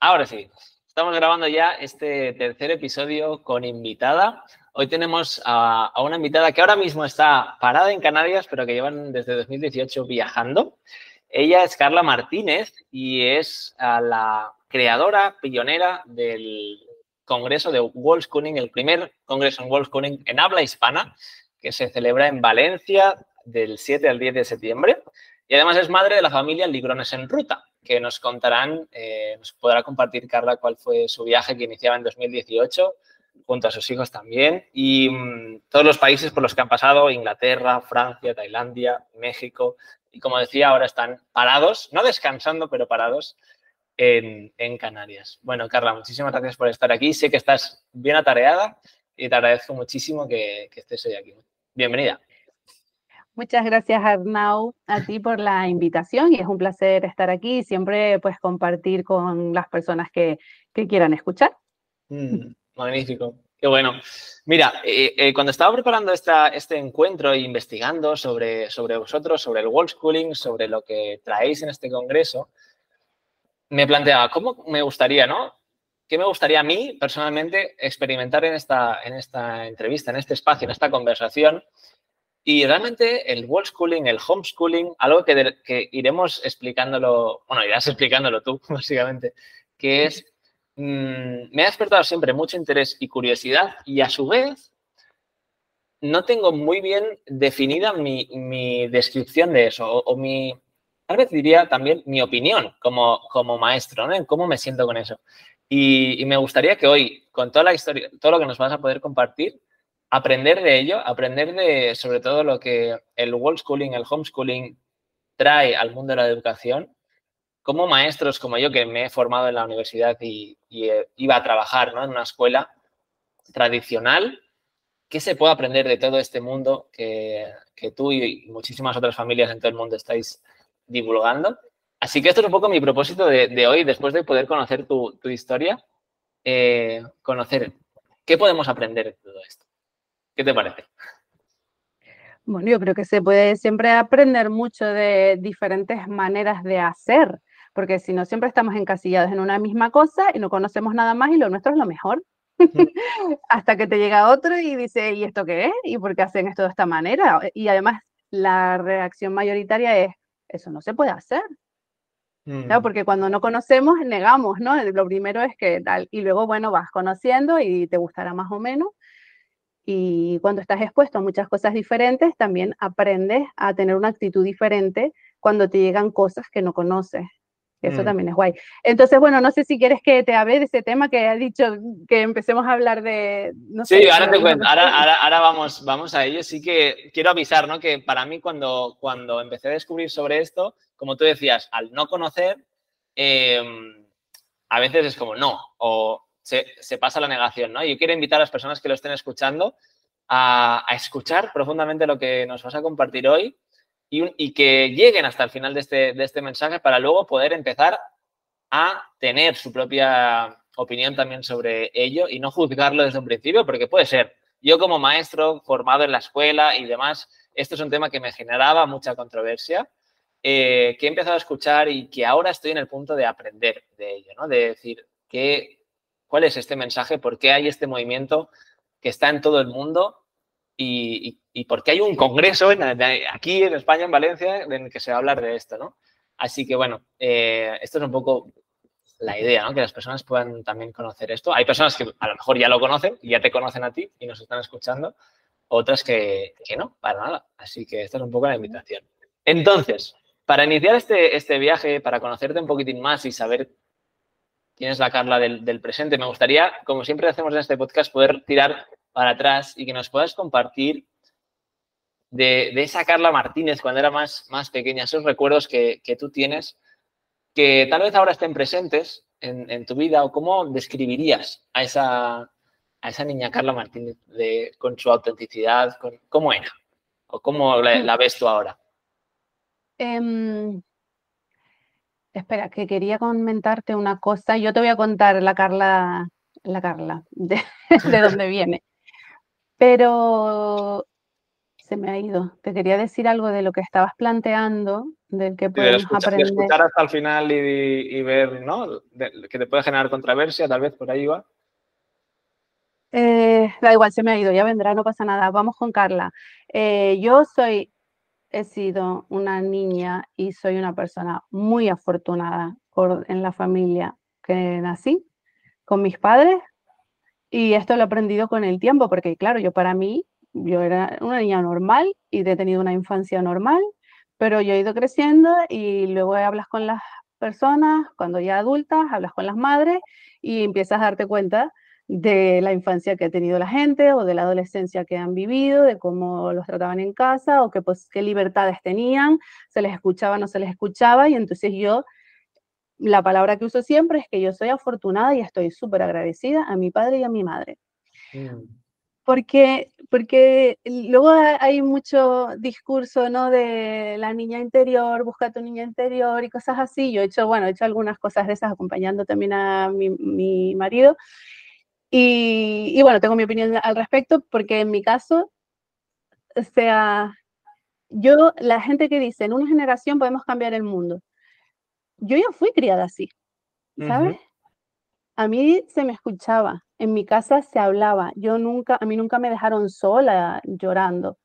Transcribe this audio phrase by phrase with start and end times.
[0.00, 0.48] Ahora sí,
[0.86, 4.44] estamos grabando ya este tercer episodio con invitada.
[4.72, 9.12] Hoy tenemos a, una invitada que ahora mismo está parada en Canarias, pero que llevan
[9.12, 10.76] desde 2018 viajando.
[11.28, 16.78] Ella es Carla Martínez y es la creadora, pionera del
[17.24, 17.80] Congreso de
[18.20, 21.16] Schooling, el primer Congreso en Schooling en habla hispana,
[21.60, 25.02] que se celebra en Valencia del 7 al 10 de septiembre.
[25.48, 29.52] Y además es madre de la familia Ligrones en Ruta, que nos contarán, eh, nos
[29.52, 32.94] podrá compartir Carla cuál fue su viaje que iniciaba en 2018
[33.46, 37.10] junto a sus hijos también y mm, todos los países por los que han pasado,
[37.10, 39.76] Inglaterra, Francia, Tailandia, México
[40.12, 43.36] y como decía, ahora están parados, no descansando, pero parados
[43.96, 45.38] en, Canarias.
[45.42, 47.12] Bueno, Carla, muchísimas gracias por estar aquí.
[47.12, 48.78] Sé que estás bien atareada
[49.16, 51.34] y te agradezco muchísimo que, que estés hoy aquí.
[51.74, 52.20] Bienvenida.
[53.38, 57.62] Muchas gracias Arnau a ti por la invitación y es un placer estar aquí y
[57.62, 60.40] siempre pues compartir con las personas que,
[60.72, 61.56] quieran escuchar.
[62.08, 63.92] Mm, magnífico, qué bueno.
[64.44, 69.60] Mira, eh, eh, cuando estaba preparando esta, este encuentro e investigando sobre, sobre vosotros, sobre
[69.60, 72.48] el World Schooling, sobre lo que traéis en este congreso,
[73.68, 75.54] me planteaba, ¿cómo me gustaría, no?
[76.08, 80.66] ¿Qué me gustaría a mí personalmente experimentar en esta, en esta entrevista, en este espacio,
[80.66, 81.62] en esta conversación?
[82.50, 88.58] Y realmente el world schooling, el homeschooling, algo que, iremos explicándolo, bueno, irás explicándolo tú,
[88.70, 89.34] básicamente,
[89.76, 90.24] que es,
[90.76, 94.72] mm, me ha despertado siempre mucho interés y curiosidad y a su vez
[96.00, 100.54] no tengo muy bien definida mi, descripción de eso o, mi,
[101.04, 104.24] tal vez diría también mi opinión como, como maestro, ¿no?
[104.24, 105.20] Cómo me siento con eso.
[105.68, 108.72] Y, y me gustaría que hoy, con toda la historia, todo lo que nos vas
[108.72, 109.60] a poder compartir,
[110.10, 114.78] aprender de ello, aprender de sobre todo lo que el world schooling, el homeschooling
[115.36, 116.94] trae al mundo de la educación,
[117.62, 121.42] como maestros como yo que me he formado en la universidad y, eh, iba a
[121.42, 122.72] trabajar en una escuela
[123.52, 124.40] tradicional,
[125.08, 127.52] ¿qué se puede aprender de todo este mundo que,
[127.94, 130.42] tú y muchísimas otras familias en todo el mundo estáis
[130.86, 131.58] divulgando?
[132.00, 135.18] Así que esto es un poco mi propósito de, hoy, después de poder conocer tu,
[135.24, 135.84] historia,
[136.44, 137.72] eh, conocer
[138.24, 139.67] qué podemos aprender de todo esto.
[140.38, 140.84] ¿Qué te parece?
[142.44, 147.40] Bueno, yo creo que se puede siempre aprender mucho de diferentes maneras de hacer,
[147.72, 151.32] porque si no, siempre estamos encasillados en una misma cosa y no conocemos nada más
[151.32, 152.22] y lo nuestro es lo mejor.
[153.48, 155.72] Hasta que te llega otro y dice, ¿y esto qué es?
[155.82, 157.40] ¿Y por qué hacen esto de esta manera?
[157.52, 158.00] Y además,
[158.30, 160.14] la reacción mayoritaria es,
[160.46, 161.42] eso no se puede hacer.
[162.44, 162.80] Mm.
[162.80, 164.80] Porque cuando no conocemos, negamos, ¿no?
[164.84, 168.60] Lo primero es que tal, y luego, bueno, vas conociendo y te gustará más o
[168.60, 168.90] menos,
[169.90, 175.14] y cuando estás expuesto a muchas cosas diferentes, también aprendes a tener una actitud diferente
[175.40, 177.24] cuando te llegan cosas que no conoces.
[177.80, 178.04] Eso mm.
[178.04, 178.52] también es guay.
[178.82, 181.78] Entonces, bueno, no sé si quieres que te hable de ese tema que ha dicho
[182.06, 183.54] que empecemos a hablar de...
[183.84, 186.42] sí, ahora te cuento, ahora, ahora, vamos, vamos a ello.
[186.42, 187.80] Sí que quiero avisar, ¿no?
[187.80, 192.08] Que para mí cuando, cuando empecé a descubrir sobre esto, como tú decías, al no
[192.08, 192.62] conocer,
[193.14, 194.06] em,
[194.68, 197.84] a veces es como no, o se, pasa la negación, ¿no?
[197.84, 199.76] Yo quiero invitar a las personas que lo estén escuchando
[200.28, 203.56] a, escuchar profundamente lo que nos vas a compartir hoy
[204.10, 207.98] y, que lleguen hasta el final de este, de este mensaje para luego poder empezar
[208.70, 213.88] a tener su propia opinión también sobre ello y no juzgarlo desde un principio, porque
[213.88, 214.34] puede ser.
[214.60, 218.32] Yo como maestro formado en la escuela y demás, esto es un tema que me
[218.32, 219.88] generaba mucha controversia,
[220.42, 223.84] eh, que he empezado a escuchar y que ahora estoy en el punto de aprender
[223.96, 224.48] de ello, ¿no?
[224.48, 225.77] De decir que
[226.28, 228.50] cuál es este mensaje, por qué hay este movimiento
[229.00, 230.16] que está en todo el mundo
[230.76, 232.70] y, por qué hay un congreso
[233.32, 235.96] aquí en España, en Valencia, en el que se va a hablar de esto.
[236.36, 238.52] Así que, bueno, eh, esto es un poco
[239.18, 239.74] la idea, ¿no?
[239.74, 241.52] Que las personas puedan también conocer esto.
[241.52, 244.08] Hay personas que a lo mejor ya lo conocen y ya te conocen a ti
[244.20, 245.16] y nos están escuchando,
[245.66, 247.46] otras que, no, para nada.
[247.56, 249.02] Así que esta es un poco la invitación.
[249.44, 250.14] Entonces,
[250.44, 253.70] para iniciar este, este viaje, para conocerte un poquitín más y saber
[254.78, 256.18] tienes la Carla del, presente.
[256.18, 260.08] Me gustaría, como siempre hacemos en este podcast, poder tirar para atrás y que nos
[260.08, 261.06] puedas compartir
[262.30, 266.78] de, esa Carla Martínez cuando era más, más pequeña, esos recuerdos que, tú tienes,
[267.54, 273.08] que tal vez ahora estén presentes en, tu vida o cómo describirías a esa, a
[273.08, 276.72] esa niña Carla Martínez de, con su autenticidad, con, cómo era
[277.28, 278.78] o cómo la, ves tú ahora.
[279.98, 280.80] Em,
[282.34, 284.56] Espera, que quería comentarte una cosa.
[284.56, 286.28] Yo te voy a contar la Carla,
[286.62, 287.60] la Carla, de,
[288.22, 288.82] dónde viene.
[289.76, 291.06] Pero
[291.76, 292.52] se me ha ido.
[292.62, 296.46] Te quería decir algo de lo que estabas planteando, del que podemos aprender.
[296.46, 299.00] escuchar hasta el final y, ver, ¿no?
[299.48, 301.44] que te puede generar controversia, tal vez por ahí va.
[303.10, 305.50] Eh, da igual, se me ha ido, ya vendrá, no pasa nada.
[305.50, 306.30] Vamos con Carla.
[306.72, 307.90] Eh, yo soy,
[308.50, 312.76] he sido una niña y soy una persona muy afortunada
[313.28, 315.24] en la familia que nací,
[315.84, 316.60] con mis padres,
[317.50, 321.18] y esto lo he aprendido con el tiempo, porque claro, yo para mí, yo era
[321.20, 323.80] una niña normal y he tenido una infancia normal,
[324.36, 327.00] pero yo he ido creciendo y luego hablas con las
[327.38, 330.00] personas, cuando ya adultas, hablas con las madres
[330.42, 331.72] y empiezas a darte cuenta
[332.08, 335.82] de la infancia que ha tenido la gente o de la adolescencia que han vivido,
[335.82, 339.38] de cómo los trataban en casa o qué, pues, qué libertades tenían,
[339.68, 341.28] se les escuchaba o no se les escuchaba.
[341.28, 342.06] Y entonces yo,
[342.96, 346.76] la palabra que uso siempre es que yo soy afortunada y estoy súper agradecida a
[346.76, 347.76] mi padre y a mi madre.
[348.32, 348.78] Mm.
[349.24, 353.50] Porque, porque luego hay mucho discurso, ¿no?
[353.50, 357.12] De la niña interior, busca tu niña interior y cosas así.
[357.12, 360.74] Yo he hecho, bueno, he hecho algunas cosas de esas acompañando también a mi, mi
[360.74, 361.18] marido
[362.10, 365.50] y, bueno, tengo mi opinión al respecto porque en mi caso,
[366.56, 367.34] o sea,
[368.08, 371.20] yo, la gente que dice, en una generación podemos cambiar el mundo,
[372.16, 373.28] yo ya fui criada así,
[373.98, 374.38] ¿sabes?
[375.36, 379.38] A mí se me escuchaba, en mi casa se hablaba, yo nunca, a mí nunca
[379.38, 381.38] me dejaron sola llorando,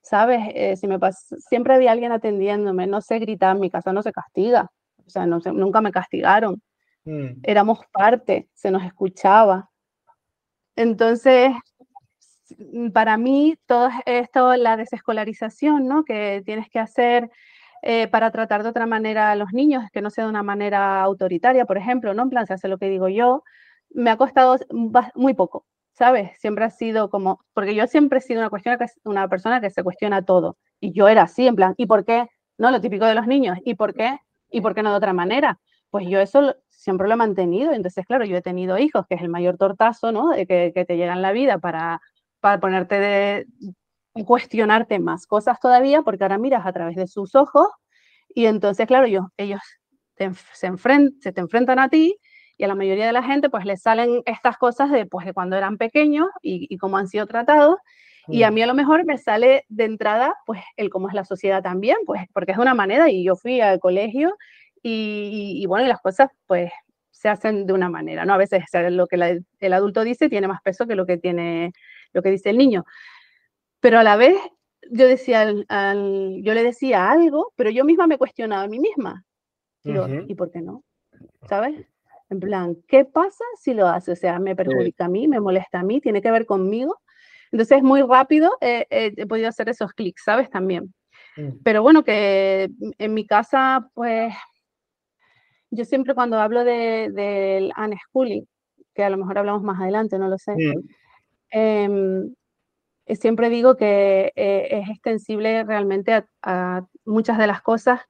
[0.00, 0.40] ¿sabes?
[0.54, 0.98] Eh, si me
[1.38, 4.70] siempre había alguien atendiéndome, no sé gritar, en mi casa no se castiga,
[5.04, 6.62] o sea, no nunca me castigaron,
[7.04, 7.40] mm.
[7.42, 9.70] éramos parte, se nos escuchaba,
[10.76, 11.52] entonces,
[12.92, 16.04] para mí, todo esto, la desescolarización, ¿no?
[16.04, 17.30] Que tienes que hacer
[17.82, 21.02] eh, para tratar de otra manera a los niños, que no sea de una manera
[21.02, 22.22] autoritaria, por ejemplo, ¿no?
[22.22, 23.42] En plan, se hace lo que digo yo,
[23.90, 24.56] me ha costado
[25.14, 26.30] muy poco, ¿sabes?
[26.38, 29.82] Siempre ha sido como, porque yo siempre he sido una, cuestión, una persona que se
[29.82, 32.26] cuestiona todo, y yo era así, en plan, ¿y por qué?
[32.58, 34.18] No, lo típico de los niños, ¿y por qué?
[34.50, 35.60] ¿Y por qué no de otra manera?
[35.90, 37.72] Pues yo eso siempre lo he mantenido.
[37.72, 40.30] Entonces, claro, yo he tenido hijos, que es el mayor tortazo, ¿no?
[40.30, 42.00] De que, te llega en la vida para,
[42.40, 43.46] para ponerte de
[44.26, 47.68] cuestionarte más cosas todavía, porque ahora miras a través de sus ojos
[48.28, 49.60] y entonces, claro, yo, ellos
[50.16, 52.16] se, se te enfrentan a ti
[52.58, 55.32] y a la mayoría de la gente pues les salen estas cosas de, pues, de
[55.32, 57.76] cuando eran pequeños y, y cómo han sido tratados.
[58.26, 61.26] Y a mí a lo mejor me sale de entrada, pues, el cómo es la
[61.26, 64.34] sociedad también, pues, porque es de una manera y yo fui al colegio
[64.86, 66.70] y, bueno, las cosas pues
[67.10, 68.34] se hacen de una manera, ¿no?
[68.34, 71.72] A veces lo que el adulto dice tiene más peso que lo que tiene,
[72.12, 72.84] lo que dice el niño.
[73.80, 74.36] Pero a la vez
[74.90, 79.24] yo decía, yo le decía algo, pero yo misma me cuestionaba a mí misma.
[79.82, 80.84] ¿Y por qué no?
[81.48, 81.86] ¿Sabes?
[82.28, 84.12] En plan, ¿qué pasa si lo hace?
[84.12, 87.00] O sea, me perjudica a mí, me molesta a mí, tiene que ver conmigo.
[87.52, 90.50] Entonces, muy rápido he podido hacer esos clics, ¿sabes?
[90.50, 90.92] También.
[91.36, 91.62] Mm.
[91.62, 94.34] Pero bueno, que en mi casa, pues
[95.74, 98.46] yo siempre cuando hablo del de, unschooling,
[98.94, 100.54] que a lo mejor hablamos más adelante, no lo sé,
[101.50, 102.34] em,
[103.06, 108.00] eh, siempre digo que eh, es extensible realmente a, muchas de las cosas,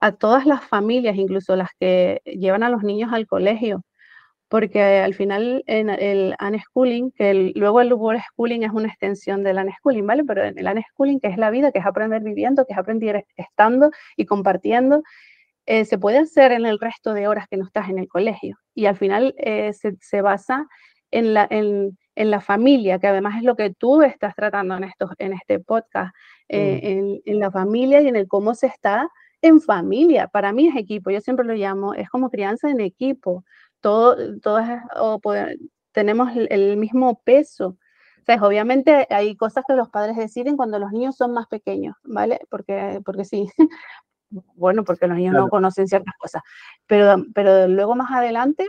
[0.00, 3.84] a todas las familias, incluso las que llevan a los niños al colegio,
[4.48, 10.06] porque al final en el unschooling, que luego el schooling es una extensión del unschooling,
[10.06, 10.24] ¿vale?
[10.24, 13.26] Pero en el unschooling, que es la vida, que es aprender viviendo, que es aprender
[13.36, 15.02] estando y compartiendo,
[15.66, 18.58] eh, se puede hacer en el resto de horas que no estás en el colegio.
[18.74, 20.66] Y al final eh, se, basa
[21.10, 25.10] en la, en, la, familia, que además es lo que tú estás tratando en, estos,
[25.18, 26.14] en este podcast,
[26.48, 27.30] eh, mm.
[27.30, 29.08] en, la familia y en el cómo se está
[29.40, 30.28] en familia.
[30.28, 33.44] Para mí es equipo, yo siempre lo llamo, es como crianza en equipo.
[33.80, 34.66] Todo, todos
[35.92, 37.78] tenemos el, mismo peso.
[38.20, 41.94] O sea, obviamente hay cosas que los padres deciden cuando los niños son más pequeños,
[42.02, 42.40] ¿vale?
[42.50, 43.48] Porque, porque sí,
[44.54, 46.42] bueno, porque los niños no conocen ciertas cosas.
[46.86, 48.66] Pero, pero luego más adelante,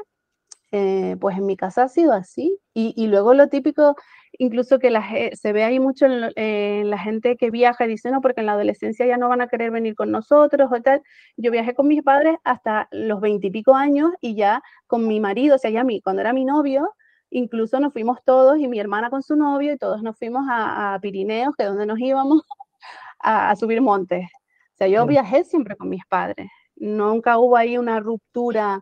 [0.72, 2.60] eh, pues en mi casa ha sido así.
[2.74, 3.96] Y, y luego lo típico,
[4.38, 5.04] incluso que la,
[5.34, 8.54] se ve ahí mucho en, la gente que viaja y dice, no, porque en la
[8.54, 11.02] adolescencia ya no van a querer venir con nosotros o tal.
[11.38, 15.60] Yo viajé con mis padres hasta los veintipico años y ya con mi marido, o
[15.60, 16.90] sea, ya mí, cuando era mi novio,
[17.30, 20.98] incluso nos fuimos todos y mi hermana con su novio y todos nos fuimos a,
[21.02, 22.42] Pirineos, que es donde nos íbamos
[23.20, 24.28] a, a subir montes.
[24.76, 26.50] O sea, yo viajé siempre con mis padres.
[26.76, 28.82] Nunca hubo ahí una ruptura,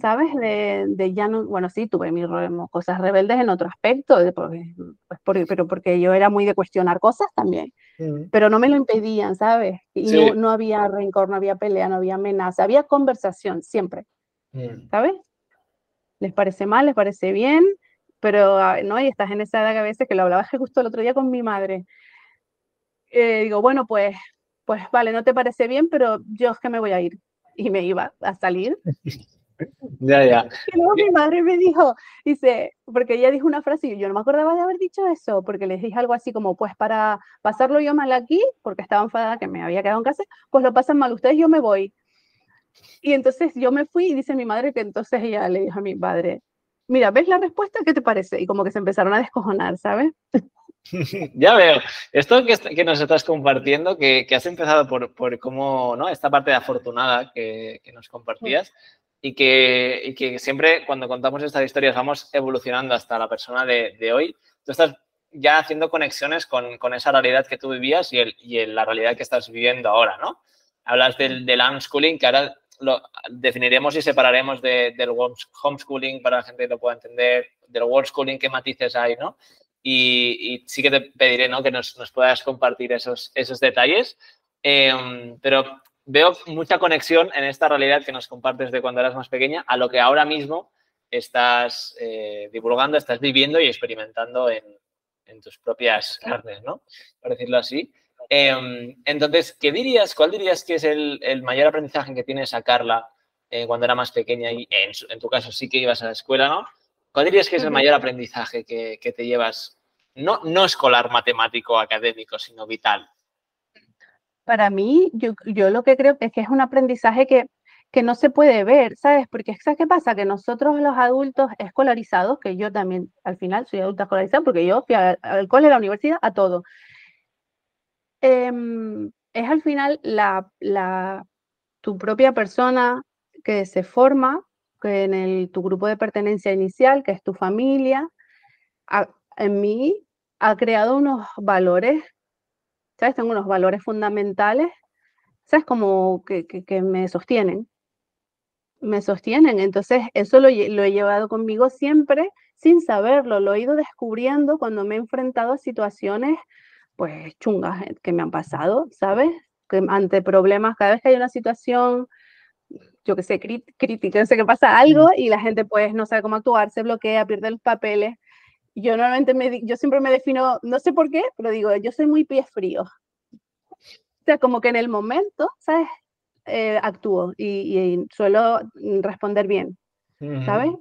[0.00, 0.34] ¿sabes?
[0.34, 2.26] De, de, ya no, bueno, sí, tuve mis
[2.72, 7.72] cosas rebeldes en otro aspecto, pues pero porque yo era muy de cuestionar cosas también.
[8.32, 9.80] Pero no me lo impedían, ¿sabes?
[9.94, 14.06] Y no, no, había rencor, no había pelea, no había amenaza, había conversación siempre,
[14.90, 15.12] ¿sabes?
[16.18, 17.64] Les parece mal, les parece bien,
[18.18, 18.98] pero, ah, ¿no?
[18.98, 21.14] Y estás en esa edad que a veces que lo hablaba justo el otro día
[21.14, 21.86] con mi madre
[23.14, 24.16] eh, digo, bueno, pues,
[24.64, 27.18] pues vale, no te parece bien, pero yo es que me voy a ir.
[27.56, 28.78] Y me iba a salir.
[30.00, 30.48] Ya, ya.
[30.72, 31.94] Y luego mi madre me dijo,
[32.24, 35.42] dice, porque ella dijo una frase y yo no me acordaba de haber dicho eso,
[35.44, 39.38] porque les dije algo así como, pues para pasarlo yo mal aquí, porque estaba enfadada
[39.38, 41.94] que me había quedado en casa, pues lo pasan mal ustedes, yo me voy.
[43.00, 45.82] Y entonces yo me fui y dice mi madre que entonces ella le dijo a
[45.82, 46.42] mi padre,
[46.88, 47.80] mira, ¿ves la respuesta?
[47.84, 48.40] ¿Qué te parece?
[48.40, 50.12] Y como que se empezaron a descojonar, ¿sabes?
[51.34, 51.80] ya veo.
[52.12, 56.08] Esto que, que, nos estás compartiendo, que, que has empezado por, por, cómo, ¿no?
[56.08, 58.72] Esta parte de afortunada que, que nos compartías
[59.20, 63.96] y que, y que, siempre cuando contamos estas historias vamos evolucionando hasta la persona de,
[63.98, 64.36] de hoy.
[64.64, 64.94] Tú estás
[65.32, 69.16] ya haciendo conexiones con, con, esa realidad que tú vivías y, el, y la realidad
[69.16, 70.42] que estás viviendo ahora, ¿no?
[70.84, 76.42] Hablas del, del unschooling, que ahora lo definiremos y separaremos de, del homeschooling para la
[76.42, 79.36] gente que lo pueda entender, del world schooling, qué matices hay, ¿no?
[79.86, 81.62] Y, y sí que te pediré, ¿no?
[81.62, 84.18] Que nos, nos puedas compartir esos, esos detalles.
[84.62, 89.28] Eh, pero veo mucha conexión en esta realidad que nos compartes de cuando eras más
[89.28, 90.72] pequeña a lo que ahora mismo
[91.10, 94.64] estás eh, divulgando, estás viviendo y experimentando en,
[95.26, 96.82] en tus propias carnes, ¿no?
[97.20, 97.92] Por decirlo así.
[98.30, 102.62] Eh, entonces, ¿qué dirías, cuál dirías que es el, el mayor aprendizaje que tiene esa
[102.62, 103.08] Carla
[103.50, 106.12] eh, cuando era más pequeña y en, en, tu caso sí que ibas a la
[106.12, 106.66] escuela, ¿no?
[107.14, 109.78] ¿Cuál dirías que es el mayor aprendizaje que, que te llevas,
[110.16, 113.08] no, no escolar, matemático, académico, sino vital?
[114.42, 117.46] Para mí, yo, yo lo que creo es que es un aprendizaje que,
[117.92, 119.28] que no se puede ver, ¿sabes?
[119.30, 120.16] Porque ¿sabes qué pasa?
[120.16, 124.82] Que nosotros los adultos escolarizados, que yo también al final soy adulta escolarizada porque yo
[124.84, 126.64] fui al, al cole, a la universidad, a todo,
[128.22, 128.50] eh,
[129.34, 131.24] es al final la, la,
[131.80, 133.02] tu propia persona
[133.44, 134.42] que se forma
[134.84, 138.06] que en el, tu grupo de pertenencia inicial, que es tu familia,
[138.86, 140.06] a, en mí
[140.40, 142.04] ha creado unos valores,
[142.98, 143.14] ¿sabes?
[143.14, 144.68] Tengo unos valores fundamentales,
[145.46, 145.64] ¿sabes?
[145.64, 147.66] Como que, que, que me sostienen,
[148.80, 149.58] me sostienen.
[149.58, 154.84] Entonces, eso lo, lo he llevado conmigo siempre sin saberlo, lo he ido descubriendo cuando
[154.84, 156.38] me he enfrentado a situaciones
[156.96, 159.30] pues chungas eh, que me han pasado, ¿sabes?
[159.68, 162.06] Que ante problemas, cada vez que hay una situación,
[163.04, 166.22] yo que sé, crítica, no sé que pasa algo y la gente pues no sabe
[166.22, 168.16] cómo actuar, se bloquea, pierde los papeles.
[168.74, 172.06] Yo normalmente me, yo siempre me defino, no sé por qué, pero digo, yo soy
[172.06, 172.82] muy pie frío.
[172.82, 175.88] O sea, como que en el momento, ¿sabes?
[176.46, 178.60] Eh, actúo y, y, suelo
[179.00, 179.78] responder bien,
[180.44, 180.72] ¿sabes?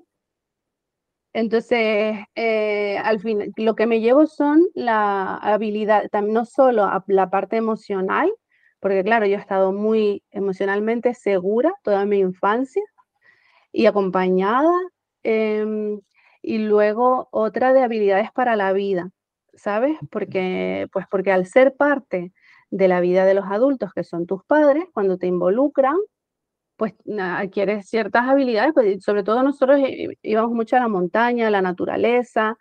[1.33, 7.57] Entonces, eh, al fin, lo que me llevo son la habilidad, no solo la parte
[7.57, 8.31] emocional,
[8.83, 12.83] porque claro, yo he estado muy emocionalmente segura toda mi infancia
[13.73, 14.73] y acompañada,
[15.23, 15.99] eh,
[16.43, 19.11] y luego otra de habilidades para la vida,
[19.55, 19.97] ¿sabes?
[20.11, 22.33] Porque, pues porque al ser parte
[22.71, 25.95] de la vida de los adultos, que son tus padres, cuando te involucran,
[26.77, 29.79] pues adquieres ciertas habilidades, pues, sobre todo nosotros
[30.23, 32.57] íbamos mucho a la montaña, a la naturaleza,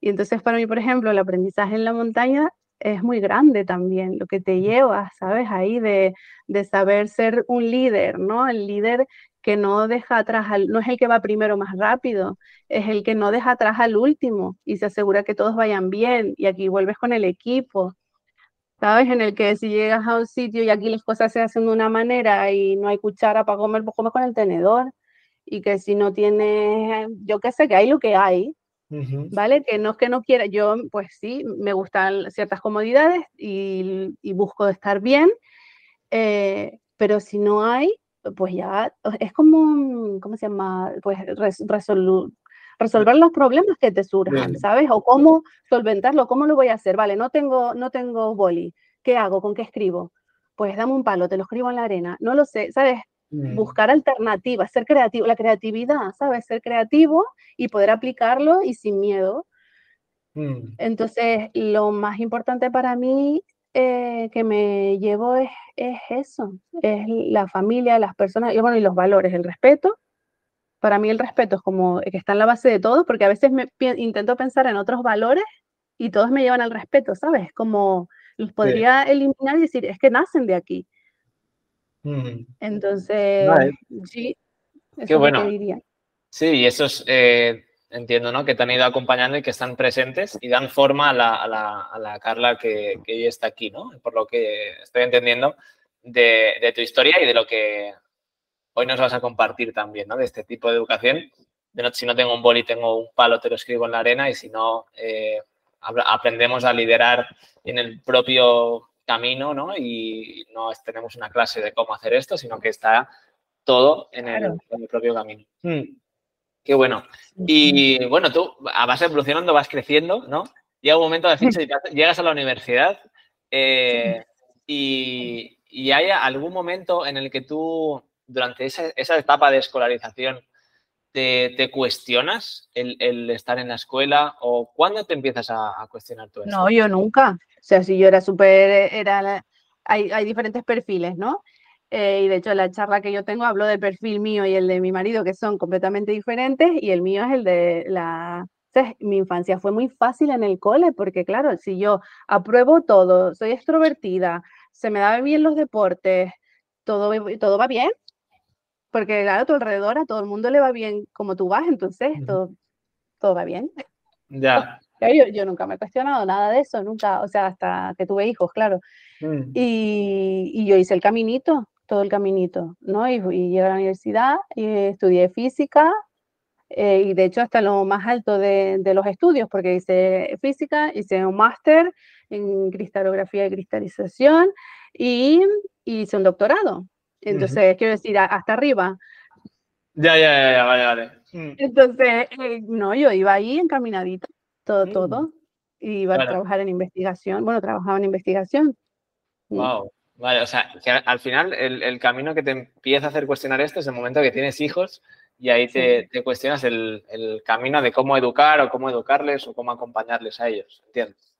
[0.00, 2.50] y entonces para mí, por ejemplo, el aprendizaje en la montaña
[2.82, 5.48] es muy grande también, lo que te lleva, ¿sabes?
[5.50, 6.14] Ahí de,
[6.46, 8.48] de saber ser un líder, ¿no?
[8.48, 9.06] El líder
[9.42, 13.02] que no deja atrás, al, no es el que va primero más rápido, es el
[13.02, 16.68] que no deja atrás al último y se asegura que todos vayan bien y aquí
[16.68, 17.94] vuelves con el equipo
[18.80, 19.08] ¿sabes?
[19.08, 21.72] En el que si llegas a un sitio y aquí las cosas se hacen de
[21.72, 24.92] una manera y no hay cuchara para comer, pues comes con el tenedor.
[25.44, 28.54] Y que si no tienes, yo qué sé, que hay lo que hay,
[28.92, 29.28] uh -huh.
[29.34, 29.62] ¿vale?
[29.64, 34.32] Que no es que no quiera, yo pues sí, me gustan ciertas comodidades y, y
[34.32, 35.30] busco estar bien,
[36.10, 37.94] eh, pero si no hay,
[38.36, 40.92] pues ya es como, ¿cómo se llama?
[41.02, 42.32] Pues res, resolu
[42.78, 44.56] resolver los problemas que te surjan.
[44.58, 44.88] ¿sabes?
[44.90, 46.96] O cómo solventarlo, cómo lo voy a hacer.
[46.96, 48.74] Vale, no tengo, no tengo boli.
[49.02, 49.40] ¿Qué hago?
[49.40, 50.12] ¿Con qué escribo?
[50.54, 52.16] Pues dame un palo, te lo escribo en la arena.
[52.20, 53.00] No lo sé, ¿sabes?
[53.32, 53.56] Bien.
[53.56, 56.44] Buscar alternativas, ser creativo, la creatividad, ¿sabes?
[56.46, 57.24] Ser creativo
[57.56, 59.46] y poder aplicarlo y sin miedo.
[60.34, 60.74] Mm.
[60.78, 63.42] Entonces, lo más importante para mí
[63.74, 68.80] eh, que me llevo es, es, eso, es la familia, las personas, y bueno, y
[68.80, 69.98] los valores, el respeto,
[70.80, 73.28] para mí el respeto es como que está en la base de todo, porque a
[73.28, 75.44] veces me intento pensar en otros valores
[75.98, 77.52] y todos me llevan al respeto, ¿sabes?
[77.54, 79.12] Como los podría sí.
[79.12, 80.86] eliminar y decir, es que nacen de aquí.
[82.02, 82.46] Mm.
[82.60, 83.72] Entonces, vale.
[84.04, 84.36] sí,
[84.96, 85.44] eso Qué bueno.
[85.44, 85.80] diría.
[86.28, 88.44] Sí, y esos eh, entiendo, ¿no?
[88.44, 91.48] Que te han ido acompañando y que están presentes y dan forma a la, a
[91.48, 93.90] la, a la Carla que, que, hoy está aquí, ¿no?
[94.02, 95.56] Por lo que estoy entendiendo
[96.02, 97.92] de, de tu historia y de lo que
[98.74, 100.16] hoy nos vas a compartir también, ¿no?
[100.16, 101.30] De este tipo de educación.
[101.72, 104.00] De no, si no tengo un boli, tengo un palo, te lo escribo en la
[104.00, 105.38] arena y si no, eh,
[105.80, 107.26] aprendemos a liderar
[107.64, 109.76] en el propio camino, ¿no?
[109.76, 113.08] Y no tenemos una clase de cómo hacer esto, sino que está
[113.64, 115.44] todo en, el, propio camino.
[115.62, 115.82] Hmm.
[116.64, 117.04] Qué bueno.
[117.46, 120.44] Y bueno, tú vas evolucionando, vas creciendo, ¿no?
[120.80, 121.36] Llega un momento de
[121.90, 123.00] y llegas a la universidad
[123.50, 124.24] eh,
[124.66, 125.58] y,
[125.90, 130.40] hay algún momento en el que tú, durante esa, etapa de escolarización,
[131.12, 136.56] te, cuestionas el, estar en la escuela o cuándo te empiezas a, cuestionar todo eso?
[136.56, 137.38] No, yo nunca.
[137.62, 139.44] O sea, si yo era súper, era,
[139.84, 141.42] hay, hay, diferentes perfiles, ¿no?
[141.90, 144.66] Eh, y de hecho, la charla que yo tengo hablo del perfil mío y el
[144.66, 148.46] de mi marido, que son completamente diferentes, y el mío es el de la...
[148.98, 153.52] mi infancia fue muy fácil en el cole, porque claro, si yo apruebo todo, soy
[153.52, 154.42] extrovertida,
[154.72, 156.32] se me da bien los deportes,
[156.82, 157.90] todo, todo va bien,
[158.90, 161.68] porque claro, a tu alrededor a todo el mundo le va bien como tú vas,
[161.68, 162.50] entonces todo,
[163.20, 163.70] todo va bien.
[164.28, 164.80] Ya.
[165.08, 168.26] Yo, yo, nunca me he cuestionado nada de eso, nunca, o sea, hasta que tuve
[168.26, 168.80] hijos, claro.
[169.20, 169.50] Mm.
[169.54, 173.08] Y, y, yo hice el caminito, todo el caminito, ¿no?
[173.08, 175.92] Y, y llegué a la universidad, y estudié física,
[176.70, 180.90] eh, y de hecho hasta lo más alto de, de, los estudios, porque hice física,
[180.94, 181.92] hice un máster
[182.30, 184.50] en cristalografía y cristalización,
[184.94, 185.42] y,
[185.84, 186.86] y hice un doctorado.
[187.20, 188.98] Entonces, quiero decir, hasta arriba.
[189.94, 191.10] Ya, ya, ya, vale, vale.
[191.32, 191.54] Mm.
[191.58, 194.28] Entonces, eh, no, yo iba ahí encaminadito,
[194.72, 194.92] todo, mm.
[194.92, 195.32] todo.
[195.80, 197.44] Iba a trabajar en investigación.
[197.44, 198.76] Bueno, trabajaba en investigación.
[199.48, 199.86] Wow.
[199.86, 199.88] Mm.
[200.14, 203.80] Vale, o sea, que al final el, camino que te empieza a hacer cuestionar esto
[203.80, 205.02] es el momento que tienes hijos
[205.38, 207.02] y ahí te, cuestionas el,
[207.44, 211.34] camino de cómo educar o cómo educarles o cómo acompañarles a ellos, ¿entiendes?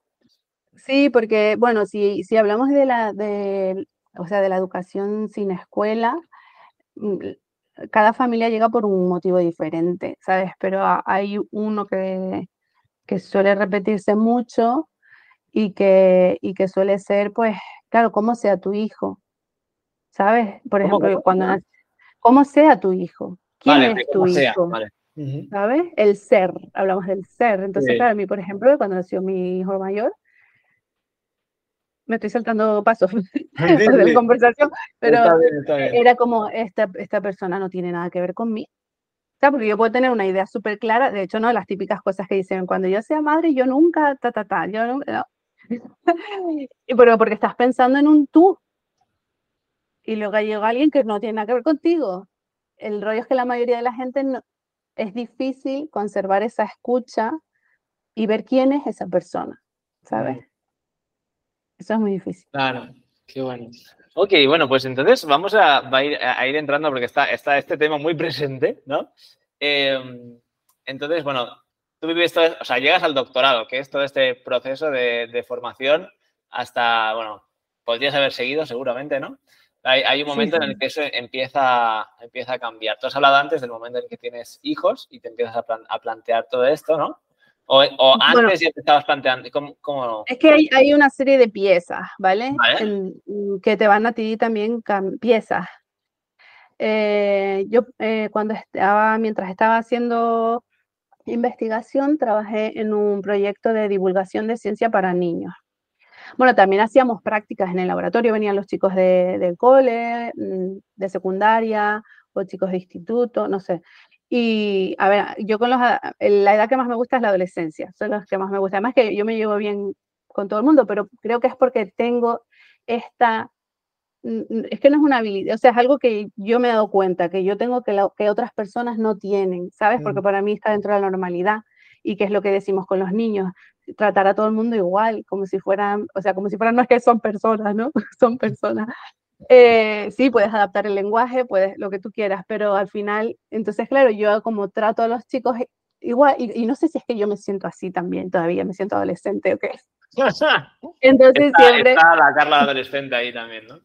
[0.75, 3.87] Sí, porque, bueno, si, si hablamos de la, de,
[4.17, 6.17] o sea, de la educación sin escuela,
[6.95, 7.19] mm,
[7.91, 10.51] cada familia llega por un motivo diferente, ¿sabes?
[10.59, 12.47] Pero hay uno que,
[13.05, 14.89] que suele repetirse mucho
[15.51, 17.55] y que, y que suele ser, pues,
[17.89, 19.21] claro, cómo sea tu hijo,
[20.11, 20.61] ¿sabes?
[20.69, 21.57] Por ejemplo, cuando
[22.19, 24.71] cómo sea tu hijo, quién es tu hijo,
[25.49, 25.83] ¿sabes?
[25.95, 27.61] El ser, hablamos del ser.
[27.61, 30.13] Entonces, claro, a mí, por ejemplo, cuando nació mi hijo mayor,
[32.05, 33.11] me estoy saltando pasos
[33.51, 35.19] de la conversación, pero
[35.67, 38.69] era como, esta, esta persona no tiene nada que ver conmigo.
[39.51, 42.35] Porque yo puedo tener una idea súper clara, de hecho, no, las típicas cosas que
[42.35, 45.27] dicen, cuando yo sea madre, yo nunca, ta, ta, ta, yo nunca,
[46.97, 48.57] pero porque estás pensando en un tú,
[50.03, 52.27] y luego llega alguien que no tiene nada que ver contigo.
[52.77, 54.43] El rollo es que la mayoría de la gente no,
[54.95, 57.31] es difícil conservar esa escucha
[58.15, 59.61] y ver quién es esa persona,
[60.03, 60.45] ¿sabes?
[61.77, 62.45] Eso es muy difícil.
[62.51, 62.93] Claro,
[63.25, 63.69] qué bueno.
[64.15, 67.97] Ok, bueno, pues entonces vamos a, ir, a ir, entrando porque está, está, este tema
[67.97, 69.11] muy presente, ¿no?
[69.59, 70.39] Em,
[70.85, 71.63] entonces, bueno,
[71.99, 76.09] tú vives todo, o sea, llegas al doctorado, que es todo este proceso de, formación
[76.49, 77.43] hasta, bueno,
[77.83, 79.39] podrías haber seguido seguramente, ¿no?
[79.85, 82.97] Hay, un momento en el que eso empieza, empieza a cambiar.
[82.99, 85.99] Tú has hablado antes del momento en que tienes hijos y te empiezas a, a
[85.99, 87.19] plantear todo esto, ¿no?
[87.65, 87.81] O,
[88.19, 92.55] antes ya te estabas planteando, ¿cómo, Es que hay, una serie de piezas, ¿vale?
[93.61, 94.83] Que te van a ti también
[95.19, 95.67] piezas.
[96.77, 100.63] Eh, yo eh, cuando estaba, mientras estaba haciendo
[101.25, 105.53] investigación, trabajé en un proyecto de divulgación de ciencia para niños.
[106.37, 111.09] Bueno, también hacíamos prácticas en el laboratorio, venían los chicos de, del cole, mm, de
[111.09, 113.81] secundaria, o chicos de instituto, no sé.
[114.35, 117.91] Y a ver, yo con los, la edad que más me gusta es la adolescencia,
[117.95, 118.77] son los que más me gusta.
[118.77, 119.93] Además que yo me llevo bien
[120.25, 122.41] con todo el mundo, pero creo que es porque tengo
[122.87, 123.51] esta,
[124.23, 126.89] es que no es una habilidad, o sea, es algo que yo me he dado
[126.89, 130.01] cuenta, que yo tengo que, que otras personas no tienen, ¿sabes?
[130.01, 130.23] Porque mm.
[130.23, 131.59] para mí está dentro de la normalidad
[132.01, 133.51] y que es lo que decimos con los niños,
[133.97, 136.81] tratar a todo el mundo igual, como si fueran, o sea, como si fueran, no
[136.81, 137.91] es que son personas, ¿no?
[138.19, 138.87] son personas.
[139.49, 143.87] Eh, sí, puedes adaptar el lenguaje, puedes lo que tú quieras, pero al final, entonces,
[143.87, 145.57] claro, yo como trato a los chicos
[145.99, 148.95] igual, y, no sé si es que yo me siento así también, todavía me siento
[148.95, 149.71] adolescente o qué.
[151.01, 151.93] Entonces siempre...
[151.93, 153.79] Está la Carla adolescente ahí también, ¿no?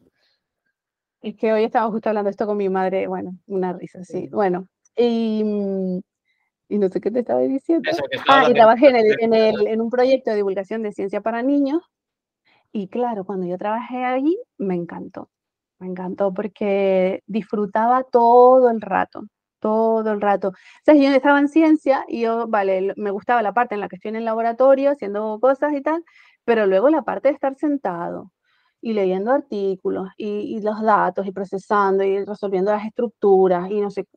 [1.21, 4.29] Es que hoy estaba justo hablando esto con mi madre, bueno, una risa, sí.
[4.31, 5.43] Bueno, y,
[6.69, 7.89] y no sé qué te estaba diciendo.
[8.27, 11.41] ah, y trabajé en, el, en, el, en un proyecto de divulgación de ciencia para
[11.41, 11.81] niños,
[12.71, 15.29] y claro, cuando yo trabajé allí, me encantó
[15.79, 19.23] me encantó porque disfrutaba todo el rato,
[19.59, 20.49] todo el rato.
[20.49, 23.89] O sea, yo estaba en ciencia y yo, vale, me gustaba la parte en la
[23.89, 26.03] que estoy en el laboratorio haciendo cosas y tal,
[26.45, 28.31] pero luego la parte de estar sentado
[28.81, 34.07] y leyendo artículos y, los datos y procesando y resolviendo las estructuras y no sé,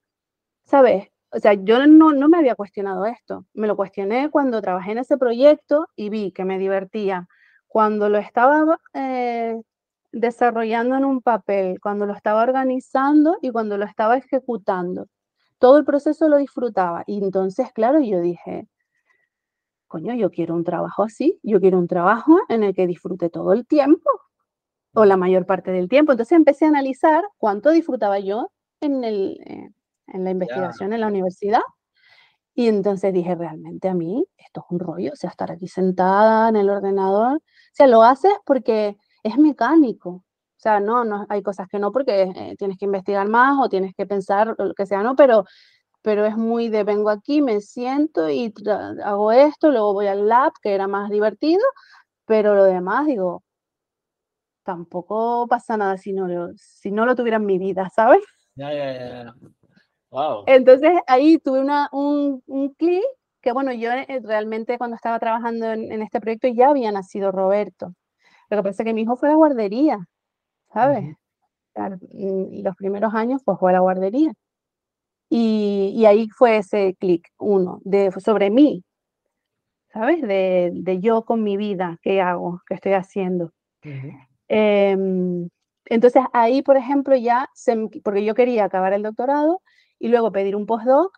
[0.65, 1.09] ¿sabes?
[1.31, 3.47] O sea, yo no, no me había cuestionado esto.
[3.55, 7.27] Me lo cuestioné cuando trabajé en ese proyecto y vi que me divertía
[7.69, 9.61] cuando lo estaba eh,
[10.13, 15.07] desarrollando en un papel, cuando lo estaba organizando y cuando lo estaba ejecutando.
[15.59, 17.05] Todo el proceso lo disfrutaba.
[17.07, 18.69] Y entonces, claro, yo dije,
[19.89, 23.53] coño, yo quiero un trabajo así, yo quiero un trabajo en el que disfrute todo
[23.53, 24.11] el tiempo
[24.95, 26.13] o la mayor parte del tiempo.
[26.13, 29.71] Entonces empecé a analizar cuánto disfrutaba yo en, el, eh,
[30.09, 31.63] en la investigación en la universidad.
[32.55, 36.51] Y entonces dije, realmente a mí esto es un rollo, o sea, estar aquí sentada
[36.51, 37.41] en el ordenador, o
[37.73, 40.11] sea, lo haces porque es mecánico.
[40.11, 40.25] O
[40.63, 43.95] sea, no, no hay cosas que no porque eh, tienes que investigar más o tienes
[43.95, 45.45] que pensar lo que sea, no, pero
[46.03, 48.53] pero es muy de vengo aquí, me siento y
[49.05, 51.63] hago esto, luego voy al lab, que era más divertido,
[52.27, 53.43] pero lo demás, digo,
[54.65, 58.23] tampoco pasa nada si no lo, si no lo tuviera en mi vida, ¿sabes?
[58.57, 59.35] Ya, ya, ya.
[60.11, 60.45] Wow.
[60.47, 63.05] Entonces ahí tuve una, un, un clic
[63.41, 67.95] que, bueno, yo eh, realmente cuando estaba trabajando en, este proyecto ya había nacido Roberto.
[68.57, 69.99] Lo que pasa es que mi hijo fue a la guardería,
[70.75, 71.17] ¿sabes?
[71.75, 74.33] Los primeros años pues fue a la guardería.
[75.31, 78.85] Y, ahí fue ese clic, uno, de, sobre mí,
[79.91, 80.21] ¿sabes?
[80.21, 83.53] De, de, yo con mi vida, qué hago, qué estoy haciendo.
[84.49, 85.49] Em,
[85.87, 87.49] entonces ahí, por ejemplo, ya,
[88.05, 89.63] porque yo quería acabar el doctorado
[89.99, 91.17] y luego pedir un postdoc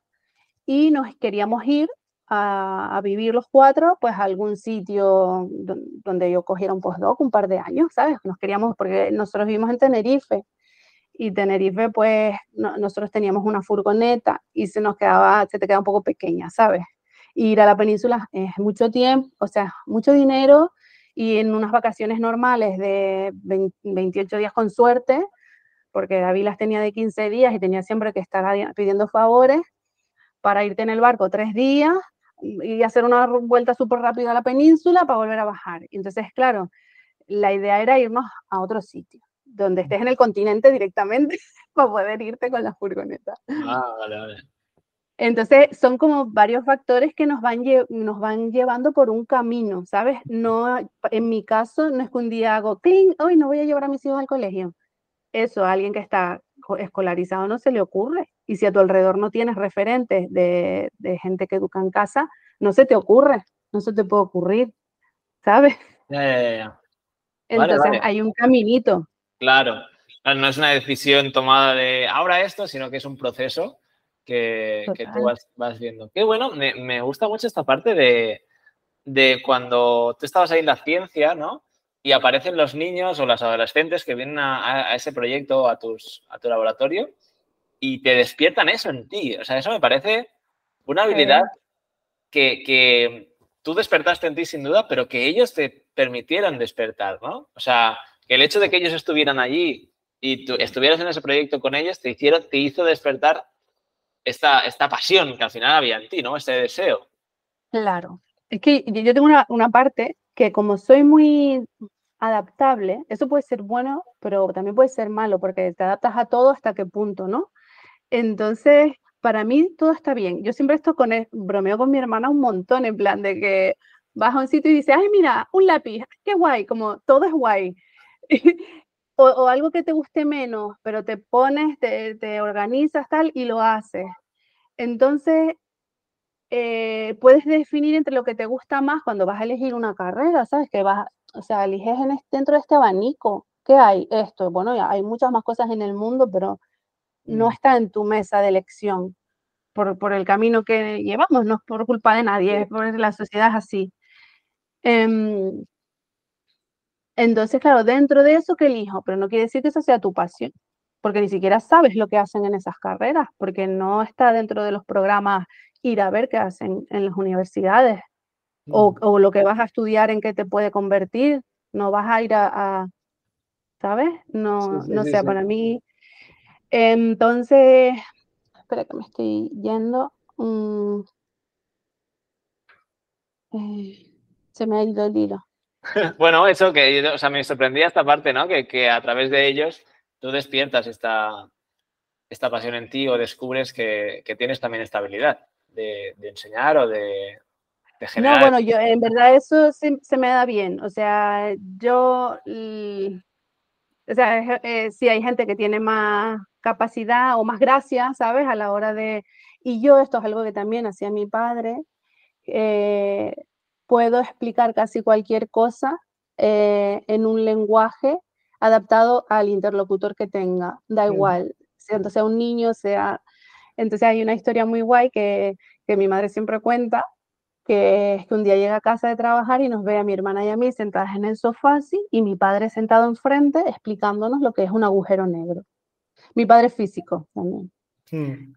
[0.67, 1.89] y nos queríamos ir
[2.27, 7.31] a, a, vivir los cuatro, pues a algún sitio donde yo cogiera un postdoc un
[7.31, 8.19] par de años, ¿sabes?
[8.25, 10.45] Nos queríamos, porque nosotros vivimos en Tenerife
[11.17, 15.85] y Tenerife, pues nosotros teníamos una furgoneta y se nos quedaba, se te queda un
[15.85, 16.83] poco pequeña, ¿sabes?
[17.35, 20.73] Ir a la península es mucho tiempo, o sea, mucho dinero
[21.15, 23.33] y en unas vacaciones normales de
[23.83, 25.25] 28 días con suerte,
[25.93, 29.63] porque David las tenía de 15 días y tenía siempre que estar pidiendo favores
[30.41, 31.97] para irte en el barco tres días
[32.41, 35.87] y hacer una vuelta súper rápida a la península para volver a bajar.
[35.91, 36.71] Entonces, claro,
[37.27, 41.39] la idea era irnos a otro sitio donde estés en el continente directamente
[41.73, 43.35] para poder irte con la furgoneta.
[43.49, 44.37] Ah, vale, vale.
[45.17, 50.19] Entonces, son como varios factores que nos van, nos van llevando por un camino, ¿sabes?
[50.25, 53.65] No, en mi caso, no es que un día hago, clean, hoy no voy a
[53.65, 54.75] llevar a mis hijos al colegio.
[55.33, 56.41] Eso alguien que está
[56.79, 58.29] escolarizado no se le ocurre.
[58.47, 62.29] Y si a tu alrededor no tienes referentes de, de gente que educa en casa,
[62.61, 64.73] no se te ocurre, no se te puede ocurrir,
[65.45, 65.77] ¿sabes?
[66.09, 66.81] Ya, ya, ya.
[67.49, 69.09] Entonces, hay un caminito.
[69.39, 69.83] Claro.
[70.25, 73.79] No es una decisión tomada de ahora esto, sino que es un proceso
[74.25, 75.23] que, tú
[75.57, 76.11] vas, viendo.
[76.15, 77.95] Qué bueno, me, gusta mucho esta parte
[79.05, 81.64] de, cuando tú estabas ahí en la ciencia, ¿no?
[82.05, 86.39] Y aparecen los niños o las adolescentes que vienen a, ese proyecto, a, tus, a
[86.39, 87.11] tu laboratorio,
[87.81, 89.37] y te despiertan eso en ti.
[89.37, 90.29] O sea, eso me parece
[90.85, 91.43] una habilidad
[92.31, 97.49] que, que tú despertaste en ti sin duda, pero que ellos te permitieron despertar, ¿no?
[97.55, 99.91] O sea, que el hecho de que ellos estuvieran allí
[100.21, 103.47] y tú estuvieras en ese proyecto con ellos te, hicieron, te hizo despertar
[104.25, 106.37] esta, esta pasión que al final había en ti, ¿no?
[106.37, 107.09] Este deseo.
[107.71, 108.21] Claro.
[108.49, 111.65] Es que yo tengo una, parte que como soy muy
[112.19, 116.51] adaptable, eso puede ser bueno, pero también puede ser malo, porque te adaptas a todo
[116.51, 117.51] hasta qué punto, ¿no?
[118.11, 120.45] Entonces, para mí todo está bien.
[120.45, 123.75] Yo siempre esto con el, bromeo con mi hermana un montón, en plan de que
[124.15, 127.33] vas a un sitio y dices, ay, mira, un lápiz, qué guay, como todo es
[127.33, 127.75] guay.
[129.17, 134.07] o, algo que te guste menos, pero te pones, te, organizas tal y lo haces.
[134.77, 135.55] Entonces,
[136.57, 140.47] eh, puedes definir entre lo que te gusta más cuando vas a elegir una carrera,
[140.47, 140.71] ¿sabes?
[140.71, 143.47] Que vas, o sea, eliges en dentro de este abanico.
[143.65, 144.07] ¿Qué hay?
[144.13, 146.61] Esto, bueno, ya hay muchas más cosas en el mundo, pero
[147.25, 147.53] no mm.
[147.53, 149.17] está en tu mesa de elección
[149.73, 153.13] por, por el camino que llevamos, no es por culpa de nadie, es por la
[153.13, 153.93] sociedad así.
[154.85, 155.65] Em,
[157.17, 160.13] entonces, claro, dentro de eso que elijo, pero no quiere decir que eso sea tu
[160.13, 160.53] pasión,
[161.05, 164.73] porque ni siquiera sabes lo que hacen en esas carreras, porque no está dentro de
[164.73, 165.47] los programas
[165.83, 168.01] ir a ver qué hacen en las universidades
[168.71, 169.21] o, mm.
[169.21, 171.43] lo que vas a estudiar en qué te puede convertir,
[171.75, 172.87] no vas a ir a,
[173.83, 174.09] ¿sabes?
[174.29, 175.83] No, no sea para mí.
[176.71, 177.93] Entonces,
[178.59, 180.11] espera que me estoy yendo.
[180.39, 181.01] Mm.
[183.53, 184.07] Eh,
[184.53, 185.47] se me ha ido el hilo.
[186.19, 188.49] bueno, eso que, o sea, me sorprendía esta parte, ¿no?
[188.49, 189.85] Que, a través de ellos
[190.25, 191.51] tú despiertas esta,
[192.31, 197.41] esta pasión en ti o descubres que, tienes también esta habilidad de, enseñar o de,
[198.01, 198.37] generar.
[198.37, 200.81] No, bueno, yo en verdad eso se, me da bien.
[200.81, 207.61] O sea, yo, o sea, eh, si hay gente que tiene más capacidad o más
[207.61, 208.49] gracia, ¿sabes?
[208.49, 209.27] A la hora de,
[209.61, 211.83] y yo esto es algo que también hacía mi padre.
[212.47, 213.35] Eh,
[213.87, 215.99] puedo explicar casi cualquier cosa
[216.39, 218.17] eh, en un lenguaje
[218.61, 223.21] adaptado al interlocutor que tenga, da igual, sea, sea un niño, sea...
[223.77, 227.05] Entonces hay una historia muy guay que, que mi madre siempre cuenta,
[227.65, 230.13] que es que un día llega a casa de trabajar y nos ve a mi
[230.13, 234.41] hermana y a mí sentadas en el sofá así, y mi padre sentado enfrente explicándonos
[234.41, 235.63] lo que es un agujero negro.
[236.35, 237.73] Mi padre es físico también.
[238.11, 238.55] Hmm.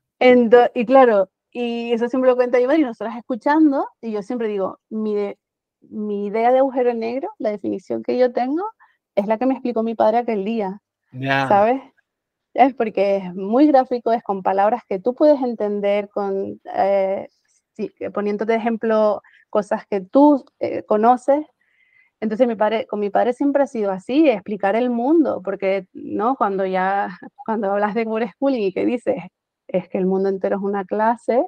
[0.75, 4.79] y claro, y eso siempre lo cuenta Iván y nosotras escuchando, y yo siempre digo,
[4.89, 5.33] mi,
[5.81, 8.63] mi idea de agujero negro, la definición que yo tengo,
[9.17, 10.79] es la que me explicó mi padre aquel día,
[11.11, 11.81] ¿sabes?
[12.53, 17.27] Es porque es muy gráfico, es con palabras que tú puedes entender, con eh,
[17.73, 21.45] sí, poniéndote de ejemplo cosas que tú eh, conoces.
[22.19, 26.35] Entonces mi padre, con mi padre siempre ha sido así, explicar el mundo, porque no
[26.35, 27.09] cuando ya
[27.45, 29.17] cuando hablas de Schooling y que dices
[29.67, 31.43] es que el mundo entero es una clase,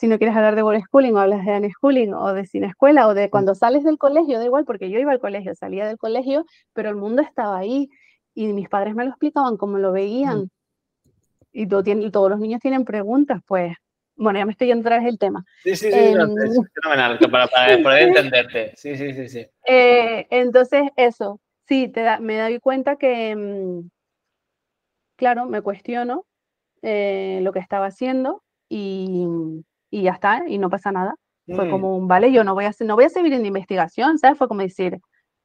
[0.00, 3.06] si no quieres hablar de World Schooling o hablas de unschooling o de sin escuela
[3.06, 3.30] o de mm.
[3.30, 6.88] cuando sales del colegio, da igual, porque yo iba al colegio, salía del colegio, pero
[6.88, 7.90] el mundo estaba ahí
[8.34, 10.38] y mis padres me lo explicaban como lo veían.
[10.38, 10.50] Mm.
[11.52, 13.76] Y todo tiene, todos los niños tienen preguntas, pues
[14.16, 15.44] bueno, ya me estoy yendo otra vez el tema.
[15.62, 16.34] Sí, sí, sí, es em,
[16.82, 17.48] fenomenal, para,
[17.82, 18.72] poder entenderte.
[18.76, 19.46] Sí, sí, sí, sí.
[19.66, 23.88] Eh, entonces, eso, sí, te da, me doy cuenta que, mm,
[25.16, 26.24] claro, me cuestiono
[26.80, 29.26] eh, lo que estaba haciendo y,
[29.90, 31.14] y, ya está, y no pasa nada.
[31.46, 31.70] Fue mm.
[31.70, 34.38] como un, vale, yo no voy, a, no voy a seguir en investigación, ¿sabes?
[34.38, 34.98] Fue como decir,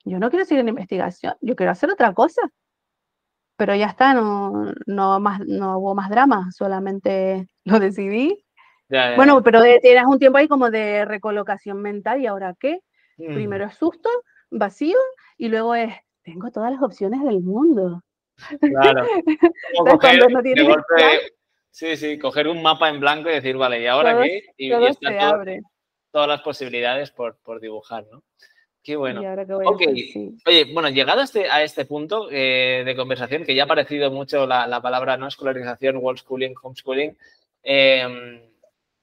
[0.03, 2.41] yo no quiero seguir en investigación, yo quiero hacer otra cosa.
[3.57, 8.45] Pero ya está, no, no, más, no hubo más drama, solamente lo decidí
[9.15, 12.79] bueno, pero tienes un tiempo ahí como de recolocación mental y ahora qué?
[13.17, 13.33] Mm.
[13.33, 14.09] Primero es susto,
[14.51, 14.97] vacío
[15.37, 18.03] y luego es, tengo todas las opciones del mundo.
[18.59, 19.05] Claro.
[21.75, 24.43] sí, sí, coger un mapa en blanco y decir, vale, ¿y ahora qué?
[24.57, 25.61] Y, abre.
[26.11, 28.23] todas las posibilidades por, por, dibujar, ¿no?
[28.81, 29.21] Qué bueno.
[30.45, 34.11] Oye, bueno, llegado a este, a este punto eh, de conversación, que ya ha aparecido
[34.11, 37.17] mucho la, la palabra no escolarización, world schooling, homeschooling,
[37.63, 38.41] eh,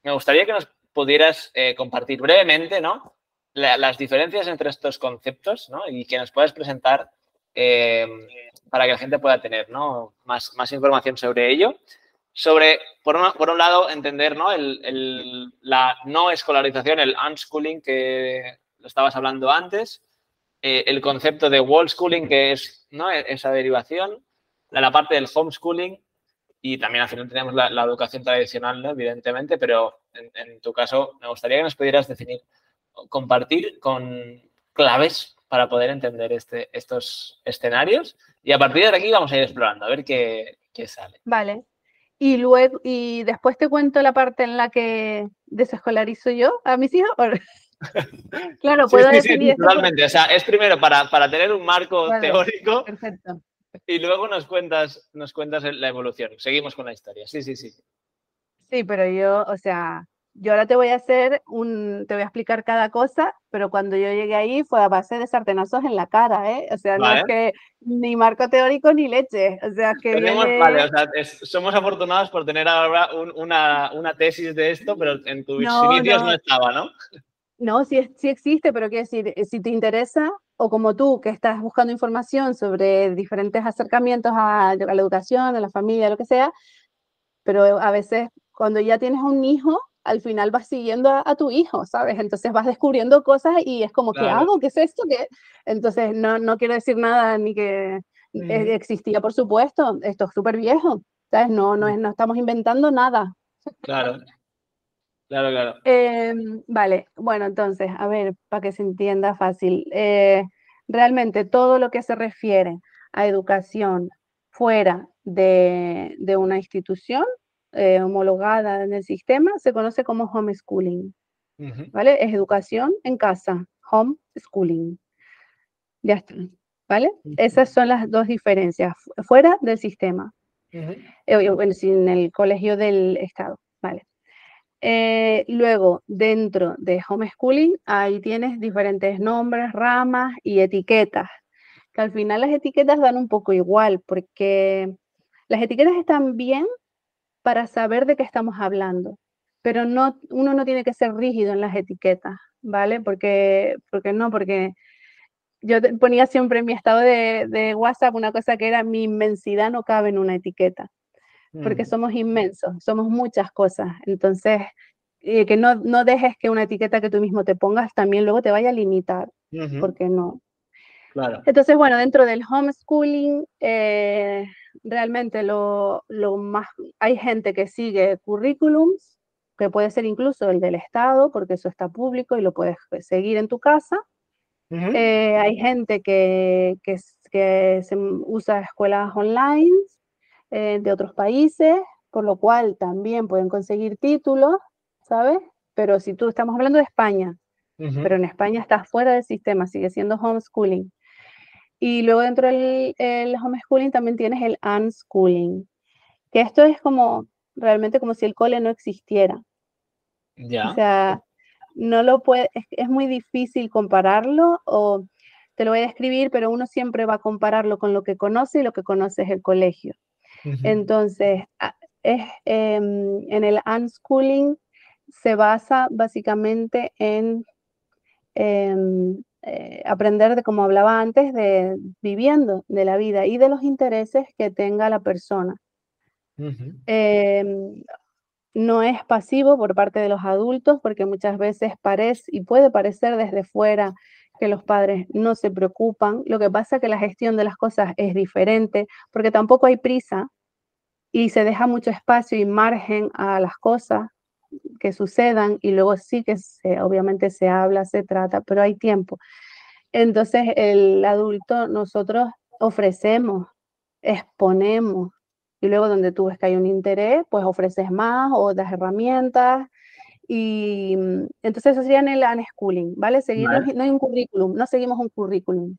[0.03, 3.15] me gustaría que nos pudieras eh, compartir brevemente, ¿no?
[3.55, 5.83] las diferencias entre estos conceptos, ¿no?
[5.87, 7.11] Y que nos puedas presentar
[7.55, 8.07] eh,
[8.71, 10.15] para que la gente pueda tener, ¿no?
[10.25, 11.77] Más, más información sobre ello.
[12.33, 14.51] Sobre, por, por un lado, entender, ¿no?
[14.53, 20.03] El, la no escolarización, el unschooling, que lo estabas hablando antes.
[20.63, 23.11] Eh, el concepto de wall schooling, que es ¿no?
[23.11, 24.25] esa derivación.
[24.71, 26.01] La, la parte del homeschooling
[26.65, 28.91] y también al final tenemos la, educación tradicional, ¿no?
[28.91, 32.41] evidentemente, pero en, tu caso me gustaría que nos pudieras definir,
[33.09, 34.41] compartir con
[34.73, 39.43] claves para poder entender este, estos escenarios y a partir de aquí vamos a ir
[39.43, 41.21] explorando, a ver qué, qué sale.
[41.25, 41.65] Vale.
[42.25, 46.95] Y luego, y después te cuento la parte en la que desescolarizo yo a mis
[46.95, 47.17] hijos.
[48.61, 50.05] claro, puedo sí, sí, sí, totalmente.
[50.05, 52.85] O sea, es primero para, para tener un marco teórico.
[52.85, 53.43] Perfecto.
[53.89, 56.31] Y luego nos cuentas, nos cuentas la evolución.
[56.39, 57.27] Seguimos con la historia.
[57.27, 57.73] Sí, sí, sí.
[58.71, 62.27] Sí, pero yo, o sea, yo ahora te voy a hacer un, te voy a
[62.27, 66.07] explicar cada cosa, pero cuando yo llegué ahí fue a base de sartenazos en la
[66.07, 66.69] cara, ¿eh?
[66.71, 69.59] O sea, no es que ni marco teórico ni leche.
[69.63, 70.15] O sea, que
[70.59, 75.45] vale, o sea, somos afortunados por tener ahora una, una, tesis de esto, pero en
[75.45, 76.33] tus inicios no.
[76.33, 76.91] estaba, ¿no?
[77.59, 81.61] No, sí, sí existe, pero quiero decir, si te interesa, o como tú, que estás
[81.61, 86.53] buscando información sobre diferentes acercamientos a, la educación, a la familia, lo que sea,
[87.45, 91.87] pero a veces cuando ya tienes un hijo, al final vas siguiendo a, tu hijo,
[91.87, 92.19] ¿sabes?
[92.19, 94.59] Entonces vas descubriendo cosas y es como, ¿qué hago?
[94.59, 95.05] ¿Qué es esto?
[95.09, 95.29] ¿Qué?
[95.65, 98.01] Entonces no, no quiero decir nada ni que
[98.33, 101.51] e, existía, por supuesto, esto es súper viejo, ¿sabes?
[101.51, 103.35] No, no, es, no estamos inventando nada.
[103.81, 104.19] Claro.
[105.29, 105.75] Claro, claro.
[105.85, 109.87] Em, vale, bueno, entonces, a ver, para que se entienda fácil.
[109.91, 110.45] Eh,
[110.89, 112.79] realmente todo lo que se refiere
[113.13, 114.11] a educación
[114.51, 117.25] fuera de, una institución
[117.73, 121.15] eh, homologada en el sistema se conoce como homeschooling.
[121.93, 122.25] ¿Vale?
[122.25, 124.99] Es educación en casa, homeschooling.
[126.03, 126.35] Ya está.
[126.89, 127.11] ¿Vale?
[127.37, 130.33] Esas son las dos diferencias, fuera del sistema,
[130.75, 130.95] uh
[131.27, 133.59] en el colegio del Estado.
[133.81, 134.07] ¿Vale?
[134.85, 141.29] Eh, luego, dentro de homeschooling, ahí tienes diferentes nombres, ramas y etiquetas,
[141.93, 144.93] que al final las etiquetas dan un poco igual, porque
[145.49, 146.67] las etiquetas están bien
[147.43, 149.19] para saber de qué estamos hablando,
[149.63, 153.01] pero no, uno no tiene que ser rígido en las etiquetas, ¿vale?
[153.01, 154.73] Porque, porque no, porque
[155.61, 159.71] yo ponía siempre en mi estado de, de WhatsApp una cosa que era mi inmensidad
[159.71, 160.91] no cabe en una etiqueta
[161.63, 161.87] porque mm.
[161.87, 163.89] somos inmensos, somos muchas cosas.
[164.07, 164.63] Entonces,
[165.21, 168.43] eh, que no, no, dejes que una etiqueta que tú mismo te pongas también luego
[168.43, 169.29] te vaya a limitar,
[169.81, 170.41] porque no.
[171.13, 171.43] Claro.
[171.45, 174.47] Entonces, bueno, dentro del homeschooling, eh,
[174.83, 179.19] realmente lo, lo, más, hay gente que sigue currículums,
[179.59, 183.37] que puede ser incluso el del Estado, porque eso está público y lo puedes seguir
[183.37, 183.99] en tu casa.
[184.71, 186.97] Eh, hay gente que, que,
[187.31, 189.77] que se usa escuelas online
[190.51, 191.79] eh, de otros países,
[192.11, 194.57] por lo cual también pueden conseguir títulos,
[195.03, 195.41] ¿sabes?
[195.75, 197.37] Pero si tú estamos hablando de España,
[197.77, 200.93] pero en España estás fuera del sistema, sigue siendo homeschooling.
[201.85, 205.69] Y luego dentro del el homeschooling también tienes el unschooling,
[206.31, 209.43] que esto es como realmente como si el cole no existiera.
[210.37, 210.71] Ya.
[210.71, 211.25] O sea,
[211.75, 215.09] no lo puede, es, muy difícil compararlo o
[215.57, 218.61] te lo voy a describir, pero uno siempre va a compararlo con lo que conoce
[218.61, 219.95] y lo que conoce es el colegio.
[220.63, 221.43] Entonces,
[222.05, 224.57] es, em, en el unschooling
[225.09, 227.45] se basa básicamente en
[228.37, 233.63] em, eh, aprender de, como hablaba antes, de viviendo de la vida y de los
[233.63, 235.57] intereses que tenga la persona.
[236.87, 237.83] Em,
[238.55, 243.17] no es pasivo por parte de los adultos porque muchas veces parece y puede parecer
[243.17, 243.95] desde fuera
[244.39, 246.23] que los padres no se preocupan.
[246.27, 249.77] Lo que pasa es que la gestión de las cosas es diferente porque tampoco hay
[249.77, 250.29] prisa
[251.13, 254.09] y se deja mucho espacio y margen a las cosas
[254.81, 259.19] que sucedan y luego sí que se, obviamente se habla, se trata, pero hay tiempo.
[259.93, 263.47] Entonces el adulto, nosotros ofrecemos,
[264.03, 265.11] exponemos
[265.61, 269.69] y luego donde tú ves que hay un interés, pues ofreces más o das herramientas
[270.27, 273.23] y mm, entonces eso sería en el unschooling, ¿vale?
[273.23, 275.77] Seguir, No, hay un currículum, no seguimos un currículum.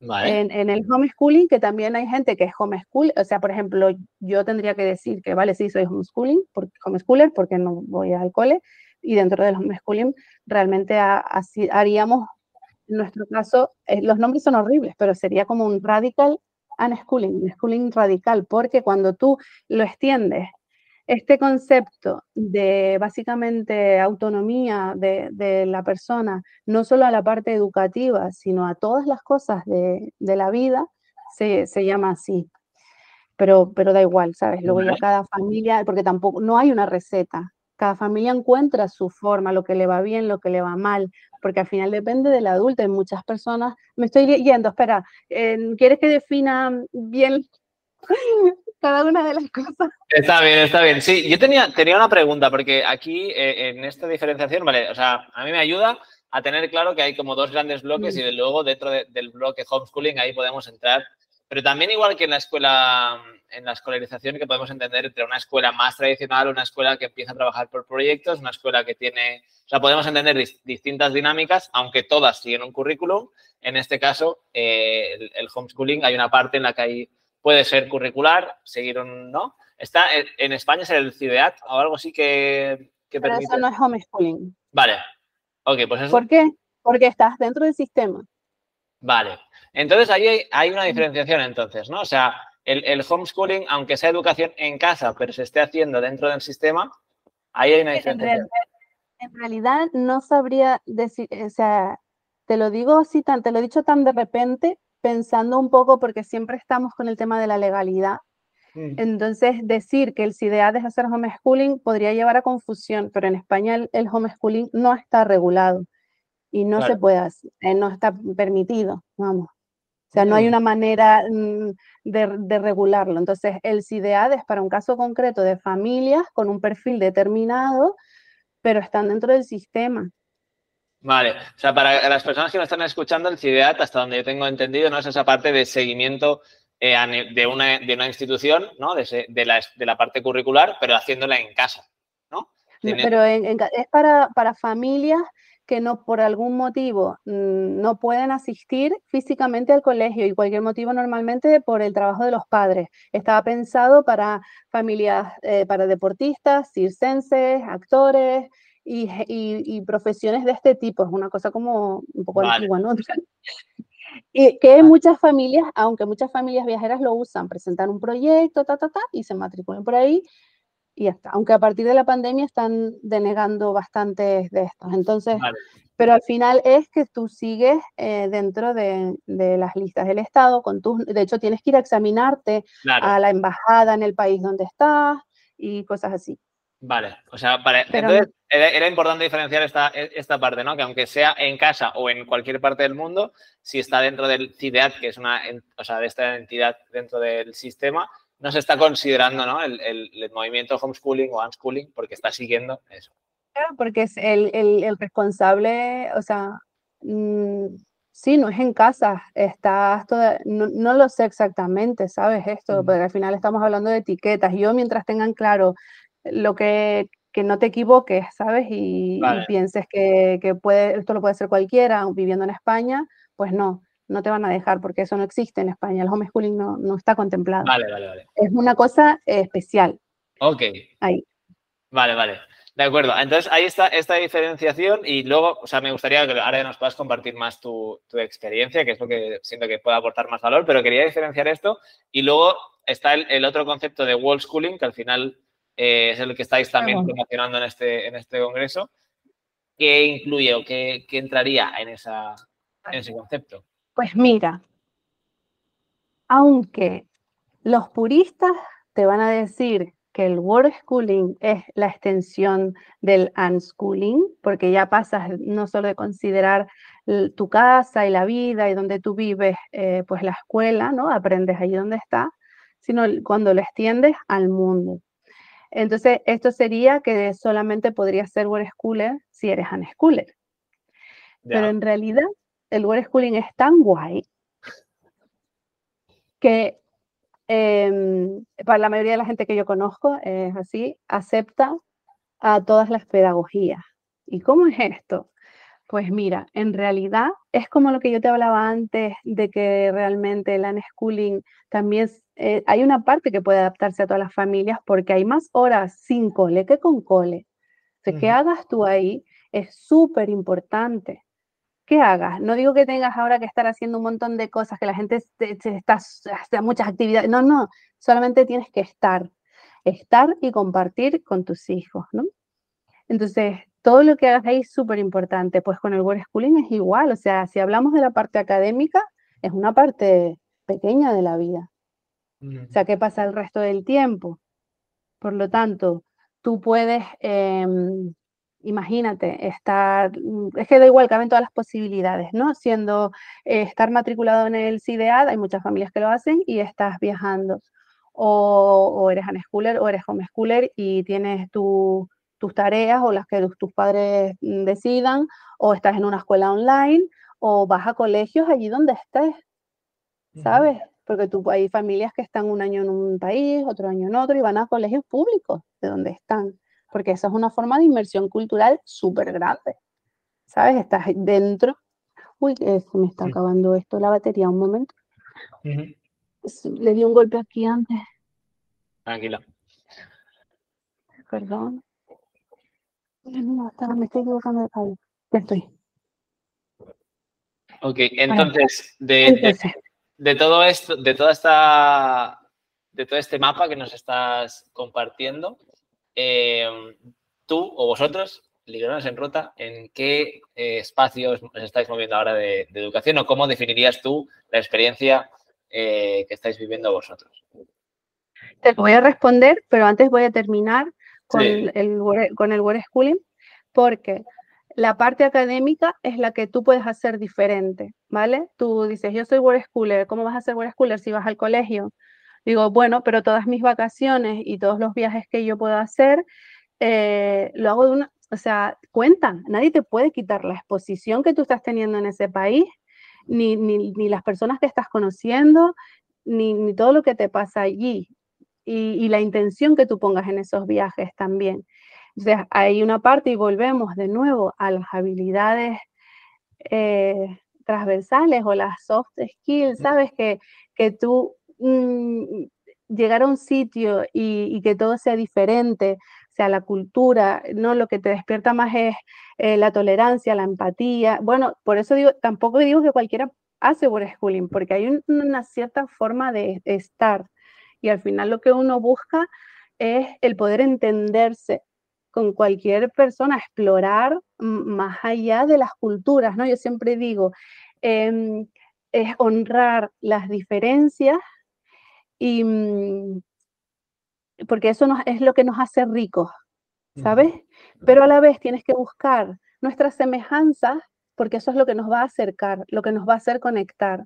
[0.00, 3.88] En, el homeschooling, que también hay gente que es homeschool, o sea, por ejemplo,
[4.20, 8.30] yo tendría que decir que, vale, sí, soy homeschooling, porque, homeschooler, porque no voy al
[8.30, 8.60] cole,
[9.02, 10.14] y dentro del homeschooling
[10.46, 12.28] realmente así haríamos,
[12.86, 16.38] en nuestro caso, eh, los nombres son horribles, pero sería como un radical
[16.78, 19.36] unschooling, un schooling radical, porque cuando tú
[19.68, 20.48] lo extiendes
[21.08, 28.66] este concepto de básicamente autonomía de, la persona, no solo a la parte educativa, sino
[28.66, 30.86] a todas las cosas de, la vida,
[31.36, 32.50] se, llama así.
[33.36, 34.62] Pero, pero da igual, ¿sabes?
[34.62, 39.52] Luego ya cada familia, porque tampoco, no hay una receta, cada familia encuentra su forma,
[39.52, 42.48] lo que le va bien, lo que le va mal, porque al final depende del
[42.48, 42.82] adulto.
[42.82, 47.46] Hay muchas personas, me estoy yendo, espera, ¿quieres que defina bien
[48.80, 49.74] cada una de las cosas.
[50.08, 51.02] Está bien, está bien.
[51.02, 55.28] Sí, yo tenía, tenía una pregunta, porque aquí eh, en esta diferenciación, vale, o sea,
[55.32, 55.98] a mí me ayuda
[56.30, 59.64] a tener claro que hay como dos grandes bloques y de luego dentro del bloque
[59.68, 61.04] homeschooling ahí podemos entrar.
[61.48, 65.38] Pero también igual que en la escuela, en la escolarización, que podemos entender entre una
[65.38, 69.42] escuela más tradicional, una escuela que empieza a trabajar por proyectos, una escuela que tiene,
[69.64, 73.30] o sea, podemos entender distintas dinámicas, aunque todas siguen un currículum.
[73.62, 77.64] En este caso, eh, el, el homeschooling, hay una parte en la que hay puede
[77.64, 79.56] ser curricular, seguir un, ¿no?
[79.76, 83.78] Está en España es el CIDEAT o algo así que, que Pero eso no es
[83.78, 84.56] homeschooling.
[84.72, 84.96] Vale.
[85.64, 86.10] Ok, pues eso.
[86.10, 86.50] ¿Por qué?
[86.82, 88.22] Porque estás dentro del sistema.
[89.00, 89.38] Vale.
[89.72, 92.00] Entonces ahí hay, una diferenciación entonces, ¿no?
[92.00, 96.40] O sea, el, homeschooling, aunque sea educación en casa, pero se esté haciendo dentro del
[96.40, 96.90] sistema,
[97.52, 98.48] ahí hay una diferenciación.
[99.20, 102.00] En realidad no sabría decir, o sea,
[102.46, 105.98] te lo digo así, tan, te lo he dicho tan de repente, pensando un poco,
[105.98, 108.18] porque siempre estamos con el tema de la legalidad.
[108.74, 113.88] Entonces, decir que el CIDEA deja hacer homeschooling podría llevar a confusión, pero en España
[113.90, 115.84] el, homeschooling no está regulado
[116.52, 119.48] y no se puede hacer, eh, no está permitido, vamos.
[119.48, 121.70] O sea, no hay una manera mm,
[122.04, 123.18] de, regularlo.
[123.18, 127.96] Entonces, el CIDEAD es para un caso concreto de familias con un perfil determinado,
[128.60, 130.10] pero están dentro del sistema.
[131.00, 134.24] Vale, o sea, para las personas que nos están escuchando, el CIDEAT, hasta donde yo
[134.24, 136.42] tengo entendido, no es esa parte de seguimiento
[136.80, 136.96] eh,
[137.34, 138.94] de, una, de, una, institución, ¿no?
[138.94, 141.84] De, de, la, de, la, parte curricular, pero haciéndola en casa,
[142.30, 142.52] ¿no?
[142.82, 143.56] Pero es
[143.90, 145.22] para, para, familias
[145.66, 150.92] que no por algún motivo mm, no pueden asistir físicamente al colegio y cualquier motivo
[150.92, 152.88] normalmente por el trabajo de los padres.
[153.12, 154.40] Estaba pensado para
[154.70, 158.48] familias, eh, para deportistas, circenses, actores,
[158.88, 161.04] y, profesiones de este tipo.
[161.04, 162.94] Es una cosa como un poco antigua, ¿no?
[164.32, 168.88] Y que muchas familias, aunque muchas familias viajeras lo usan, presentan un proyecto, ta, ta,
[168.88, 170.22] ta, y se matriculan por ahí
[170.94, 171.30] y ya está.
[171.30, 174.92] Aunque a partir de la pandemia están denegando bastantes de estos.
[174.92, 175.36] Entonces,
[175.96, 180.62] pero al final es que tú sigues eh, dentro de, de, las listas del Estado,
[180.62, 182.64] con tus, de hecho tienes que ir a examinarte
[183.00, 185.18] a la embajada en el país donde estás
[185.56, 186.38] y cosas así.
[186.80, 187.60] Vale, o sea,
[187.92, 190.76] entonces era, importante diferenciar esta, esta parte, ¿no?
[190.76, 194.54] Que aunque sea en casa o en cualquier parte del mundo, si está dentro del
[194.54, 195.42] CIDEAT, que es una,
[195.76, 198.08] o sea, de esta entidad dentro del sistema,
[198.38, 199.60] no se está considerando, ¿no?
[199.60, 203.12] El, el, movimiento homeschooling o unschooling porque está siguiendo eso.
[203.52, 206.60] Claro, porque es el, el responsable, o sea,
[207.00, 207.74] mm,
[208.20, 210.04] Sí, no es en casa, estás
[210.44, 212.48] no, lo sé exactamente, ¿sabes?
[212.48, 214.52] Esto, porque al final estamos hablando de etiquetas.
[214.56, 215.76] Yo mientras tengan claro
[216.32, 218.66] lo que, que no te equivoques, ¿sabes?
[218.70, 223.06] Y, pienses que, que, puede, esto lo puede hacer cualquiera viviendo en España,
[223.36, 226.02] pues no, no te van a dejar porque eso no existe en España.
[226.02, 227.64] El homeschooling no, no está contemplado.
[227.66, 228.26] Vale, vale, vale.
[228.34, 229.98] Es una cosa especial.
[230.40, 230.62] Ok.
[231.00, 231.24] Ahí.
[231.90, 232.38] Vale, vale.
[232.78, 236.62] De acuerdo, entonces ahí está esta diferenciación y luego, o sea, me gustaría que ahora
[236.62, 240.40] nos puedas compartir más tu, experiencia, que es lo que siento que puede aportar más
[240.40, 241.80] valor, pero quería diferenciar esto
[242.12, 242.56] y luego
[242.86, 245.36] está el, otro concepto de wall schooling, que al final
[245.80, 248.90] eh, es el que estáis también promocionando en este, en este congreso,
[249.76, 252.34] ¿qué incluye o qué, entraría en, esa,
[252.90, 253.64] en ese concepto?
[253.94, 254.60] Pues mira,
[256.26, 257.06] aunque
[257.62, 258.50] los puristas
[258.92, 264.90] te van a decir que el word schooling es la extensión del unschooling, porque ya
[264.90, 266.66] pasas no solo de considerar
[267.36, 271.08] tu casa y la vida y donde tú vives, eh, pues la escuela, ¿no?
[271.08, 272.32] Aprendes ahí donde está,
[272.80, 275.00] sino cuando lo extiendes al mundo.
[275.70, 280.34] Entonces, esto sería que solamente podría ser word schooler si eres unschooler.
[281.42, 282.26] Pero en realidad,
[282.70, 284.22] el word schooling es tan guay
[286.40, 286.78] que
[287.50, 291.74] Em, para la mayoría de la gente que yo conozco es así, acepta
[292.40, 293.82] a todas las pedagogías.
[294.26, 295.30] ¿Y cómo es esto?
[295.88, 300.54] Pues mira, en realidad es como lo que yo te hablaba antes de que realmente
[300.54, 305.14] el unschooling también eh, hay una parte que puede adaptarse a todas las familias porque
[305.14, 307.46] hay más horas sin cole que con cole.
[308.00, 311.24] O sea, que hagas tú ahí es súper importante
[311.86, 312.38] que hagas.
[312.40, 315.24] No digo que tengas ahora que estar haciendo un montón de cosas, que la gente
[315.38, 317.30] está, hace muchas actividades.
[317.30, 317.68] No, no,
[317.98, 319.30] solamente tienes que estar.
[319.84, 322.24] Estar y compartir con tus hijos, ¿no?
[323.08, 325.62] Entonces, todo lo que hagas ahí es súper importante.
[325.62, 327.12] Pues con el Word Schooling es igual.
[327.12, 329.02] O sea, si hablamos de la parte académica,
[329.42, 331.70] es una parte pequeña de la vida.
[332.40, 334.38] O sea, ¿qué pasa el resto del tiempo?
[335.18, 336.04] Por lo tanto,
[336.42, 338.14] tú puedes em,
[338.62, 342.54] imagínate, estar, mm, es que da igual, caben todas las posibilidades, ¿no?
[342.54, 343.12] Siendo,
[343.44, 347.60] eh, estar matriculado en el CIDEAD, hay muchas familias que lo hacen y estás viajando.
[348.12, 351.50] O, o eres unschooler o eres homeschooler y tienes
[352.38, 355.26] tus tareas o las que tus padres decidan,
[355.58, 357.04] o estás en una escuela online,
[357.38, 359.34] o vas a colegios allí donde estés,
[360.42, 360.80] ¿sabes?
[361.04, 364.36] Porque tú, hay familias que están un año en un país, otro año en otro,
[364.36, 366.58] y van a colegios públicos de donde están
[366.90, 369.76] porque esa es una forma de inmersión cultural súper grande.
[370.46, 370.76] ¿Sabes?
[370.76, 371.76] Estás dentro.
[372.38, 374.94] Uy, se me está acabando esto, la batería, un momento.
[375.64, 377.98] Le di un golpe aquí antes.
[379.02, 379.40] Tranquila.
[381.30, 381.82] Perdón.
[383.32, 384.94] Me estoy equivocando de cable.
[385.32, 385.64] Ya estoy.
[387.82, 389.56] Ok, entonces, de,
[390.16, 392.40] de, todo esto, de toda esta,
[392.92, 395.58] de todo este mapa que nos estás compartiendo,
[396.20, 396.96] Em,
[397.46, 402.62] tú o vosotros, Ligronas en Ruta, ¿en qué eh, espacios os estáis moviendo ahora de,
[402.74, 405.30] educación o cómo definirías tú la experiencia
[405.70, 407.44] eh, que estáis viviendo vosotros?
[408.60, 410.92] Te voy a responder, pero antes voy a terminar
[411.28, 413.18] con, el, con el Word Schooling,
[413.72, 414.24] porque
[414.74, 418.48] la parte académica es la que tú puedes hacer diferente, ¿vale?
[418.56, 421.36] Tú dices, yo soy Word Schooler, ¿cómo vas a ser Word Schooler si vas al
[421.36, 421.92] colegio?
[422.44, 426.24] Digo, bueno, pero todas mis vacaciones y todos los viajes que yo puedo hacer,
[426.80, 431.34] eh, lo hago de una, o sea, cuentan, nadie te puede quitar la exposición que
[431.34, 432.64] tú estás teniendo en ese país,
[433.26, 435.74] ni, ni, ni las personas que estás conociendo,
[436.24, 438.08] ni, ni, todo lo que te pasa allí,
[438.68, 441.66] y, y, la intención que tú pongas en esos viajes también.
[442.16, 445.78] Entonces, hay una parte y volvemos de nuevo a las habilidades
[446.70, 449.08] eh, transversales o las soft
[449.42, 450.12] skills, ¿sabes?
[450.16, 450.38] Que,
[450.74, 452.46] que tú Mm,
[452.88, 455.98] llegar a un sitio y, que todo sea diferente,
[456.30, 457.74] o sea, la cultura, ¿no?
[457.74, 458.96] Lo que te despierta más es
[459.38, 461.18] eh, la tolerancia, la empatía.
[461.22, 466.32] Bueno, por eso digo, tampoco digo que cualquiera hace schooling, porque hay una cierta forma
[466.32, 467.26] de, estar.
[467.80, 469.26] Y al final lo que uno busca
[469.78, 471.62] es el poder entenderse
[472.10, 476.46] con cualquier persona, explorar más allá de las culturas, ¿no?
[476.46, 477.32] Yo siempre digo,
[477.82, 478.46] em,
[478.92, 481.18] es honrar las diferencias
[482.18, 483.20] y mm,
[484.46, 486.30] porque eso es lo que nos hace ricos,
[486.96, 487.32] ¿sabes?
[487.84, 490.78] Pero a la vez tienes que buscar nuestras semejanzas
[491.14, 493.40] porque eso es lo que nos va a acercar, lo que nos va a hacer
[493.40, 494.04] conectar.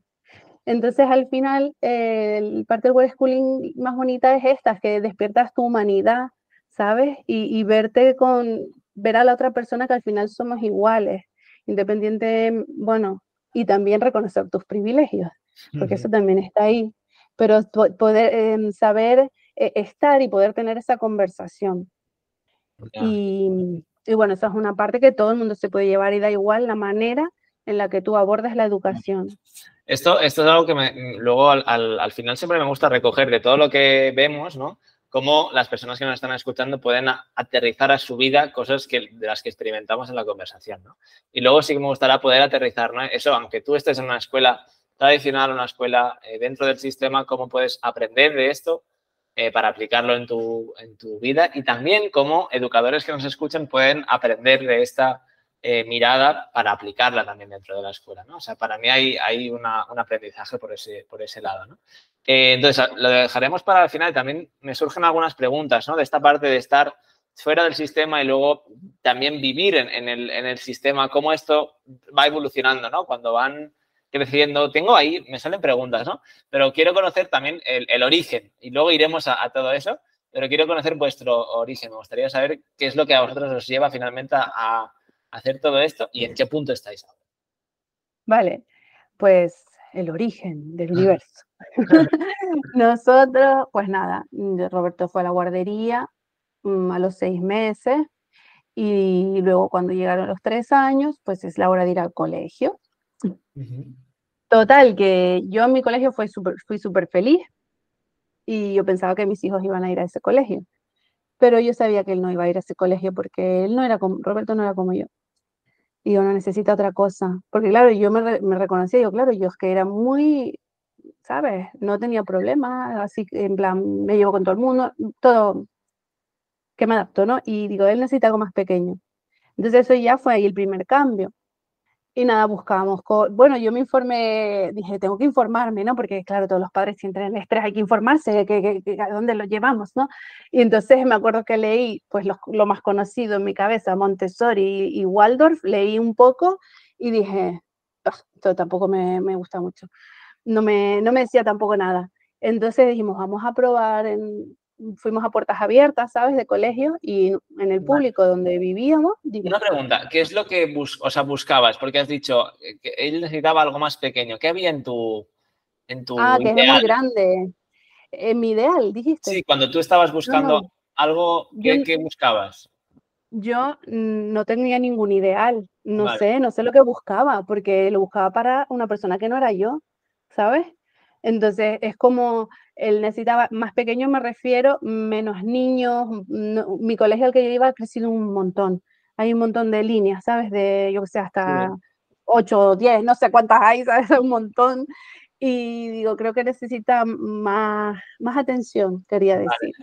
[0.64, 6.28] Entonces, al final, el parte del schooling más bonita es esta, que despiertas tu humanidad,
[6.68, 7.18] ¿sabes?
[7.26, 8.60] Y, verte con,
[8.94, 11.24] ver a la otra persona que al final somos iguales,
[11.66, 15.30] independiente, bueno, y también reconocer tus privilegios,
[15.78, 16.92] porque eso también está ahí.
[17.36, 17.60] Pero
[17.98, 21.90] poder em, saber eh, estar y poder tener esa conversación.
[22.92, 26.20] Y, y bueno, esa es una parte que todo el mundo se puede llevar y
[26.20, 27.28] da igual la manera
[27.66, 29.28] en la que tú abordas la educación.
[29.86, 33.40] Esto, esto es algo que me, luego al, al, final siempre me gusta recoger de
[33.40, 34.78] todo lo que vemos, ¿no?
[35.08, 39.26] Cómo las personas que nos están escuchando pueden aterrizar a su vida cosas que, de
[39.26, 40.96] las que experimentamos en la conversación, ¿no?
[41.32, 43.02] Y luego sí que me gustaría poder aterrizar, ¿no?
[43.02, 44.64] Eso, aunque tú estés en una escuela
[44.96, 48.84] tradicional, una escuela eh, dentro del sistema, cómo puedes aprender de esto
[49.34, 53.66] eh, para aplicarlo en tu, en tu vida y también cómo educadores que nos escuchan
[53.66, 55.22] pueden aprender de esta
[55.62, 58.38] eh, mirada para aplicarla también dentro de la escuela, ¿no?
[58.38, 61.78] O sea, para mí hay, hay un aprendizaje por ese, por ese lado, ¿no?
[62.26, 64.12] Eh, entonces, lo dejaremos para el final.
[64.12, 65.96] También me surgen algunas preguntas, ¿no?
[65.96, 66.94] De esta parte de estar
[67.34, 68.64] fuera del sistema y luego
[69.00, 71.78] también vivir en, el, en el, sistema, cómo esto
[72.16, 73.04] va evolucionando, ¿no?
[73.04, 73.72] Cuando van
[74.10, 74.70] creciendo.
[74.70, 76.20] Tengo ahí, me salen preguntas, ¿no?
[76.50, 79.98] Pero quiero conocer también el, origen y luego iremos a, todo eso,
[80.30, 81.90] pero quiero conocer vuestro origen.
[81.90, 84.92] Me gustaría saber qué es lo que a vosotros os lleva finalmente a,
[85.32, 87.18] hacer todo esto y en qué punto estáis ahora.
[88.26, 88.64] Vale,
[89.16, 91.44] pues el origen del universo.
[92.74, 94.24] Nosotros, pues nada,
[94.70, 96.08] Roberto fue a la guardería
[96.62, 97.98] mm, a los seis meses
[98.74, 102.78] y luego cuando llegaron los tres años, pues es la hora de ir al colegio.
[104.48, 107.40] Total, que yo en mi colegio fui súper fui super feliz
[108.46, 110.64] y yo pensaba que mis hijos iban a ir a ese colegio.
[111.38, 113.82] Pero yo sabía que él no iba a ir a ese colegio porque él no
[113.82, 115.06] era como, Roberto no era como yo.
[116.04, 117.40] Y yo no necesita otra cosa.
[117.50, 120.58] Porque claro, yo me, me reconocía, yo claro, yo es que era muy,
[121.22, 121.68] ¿sabes?
[121.80, 125.66] No tenía problemas, así que en plan, me llevo con todo el mundo, todo,
[126.76, 127.40] que me adapto, ¿no?
[127.44, 128.96] Y digo, él necesita algo más pequeño.
[129.56, 131.32] Entonces eso ya fue ahí el primer cambio.
[132.14, 133.00] Y nada, buscábamos.
[133.30, 135.96] Bueno, yo me informé, dije, tengo que informarme, ¿no?
[135.96, 139.34] Porque, claro, todos los padres sienten el estrés, hay que informarse, que, que, a dónde
[139.34, 140.08] lo llevamos, ¿no?
[140.50, 144.90] Y entonces me acuerdo que leí, pues, lo, lo más conocido en mi cabeza, Montessori
[144.92, 146.58] y, Waldorf, leí un poco
[146.98, 147.62] y dije,
[148.04, 149.86] ah, esto tampoco me, me, gusta mucho.
[150.44, 152.10] No me, no me decía tampoco nada.
[152.40, 154.56] Entonces dijimos, vamos a probar en,
[154.96, 156.36] fuimos a puertas abiertas, ¿sabes?
[156.36, 159.14] De colegio y en el público donde vivíamos.
[159.22, 161.78] Una pregunta, ¿qué es lo que o sea, buscabas?
[161.78, 162.52] Porque has dicho
[162.82, 164.38] que él necesitaba algo más pequeño.
[164.38, 165.26] ¿Qué había en tu,
[165.88, 167.52] en tu Ah, que es muy grande.
[168.10, 169.30] En mi ideal, dijiste.
[169.30, 172.68] Sí, cuando tú estabas buscando algo, ¿qué, ¿qué, buscabas?
[173.30, 178.30] Yo no tenía ningún ideal, no sé, no sé lo que buscaba, porque lo buscaba
[178.30, 179.80] para una persona que no era yo,
[180.28, 180.66] ¿sabes?
[181.22, 187.44] Entonces es como él necesitaba, más pequeño me refiero, menos niños, mi colegio al que
[187.44, 188.82] yo iba ha crecido un montón,
[189.16, 190.50] hay un montón de líneas, ¿sabes?
[190.50, 191.70] De, yo que sé, hasta
[192.24, 194.10] 8 o 10, no sé cuántas hay, ¿sabes?
[194.10, 194.86] Un montón.
[195.38, 199.74] Y digo, creo que necesita más, más atención, quería decir.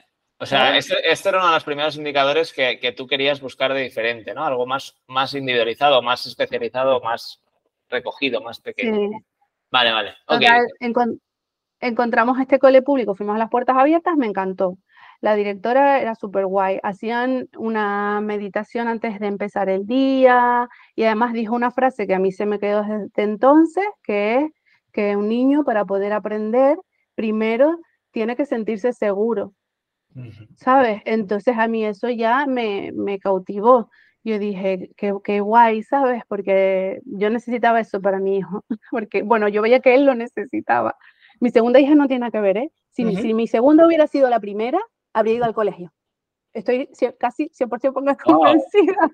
[0.41, 3.73] O sea, este, este, era uno de los primeros indicadores que, que, tú querías buscar
[3.73, 4.45] de diferente, ¿no?
[4.45, 7.41] Algo más, más individualizado, más especializado, más
[7.89, 9.09] recogido, más pequeño.
[9.69, 10.15] Vale, vale.
[10.27, 10.47] Okay
[11.79, 14.77] encontramos este cole público, fuimos a las puertas abiertas, me encantó.
[15.21, 16.79] La directora era súper guay.
[16.81, 22.19] Hacían una meditación antes de empezar el día y además dijo una frase que a
[22.19, 24.51] mí se me quedó desde entonces, que es
[24.93, 26.77] que un niño para poder aprender,
[27.15, 27.77] primero
[28.11, 29.53] tiene que sentirse seguro.
[30.55, 31.01] ¿Sabes?
[31.05, 33.89] Entonces a mí eso ya me, me cautivó.
[34.23, 36.23] Yo dije, qué, qué, guay, ¿sabes?
[36.27, 38.65] Porque yo necesitaba eso para mi hijo.
[38.91, 40.95] Porque, bueno, yo veía que él lo necesitaba.
[41.39, 42.71] Mi segunda hija no tiene nada que ver, ¿eh?
[42.91, 44.79] Si, mi segunda hubiera sido la primera,
[45.13, 45.93] habría ido al colegio.
[46.53, 49.11] Estoy casi 100% convencida.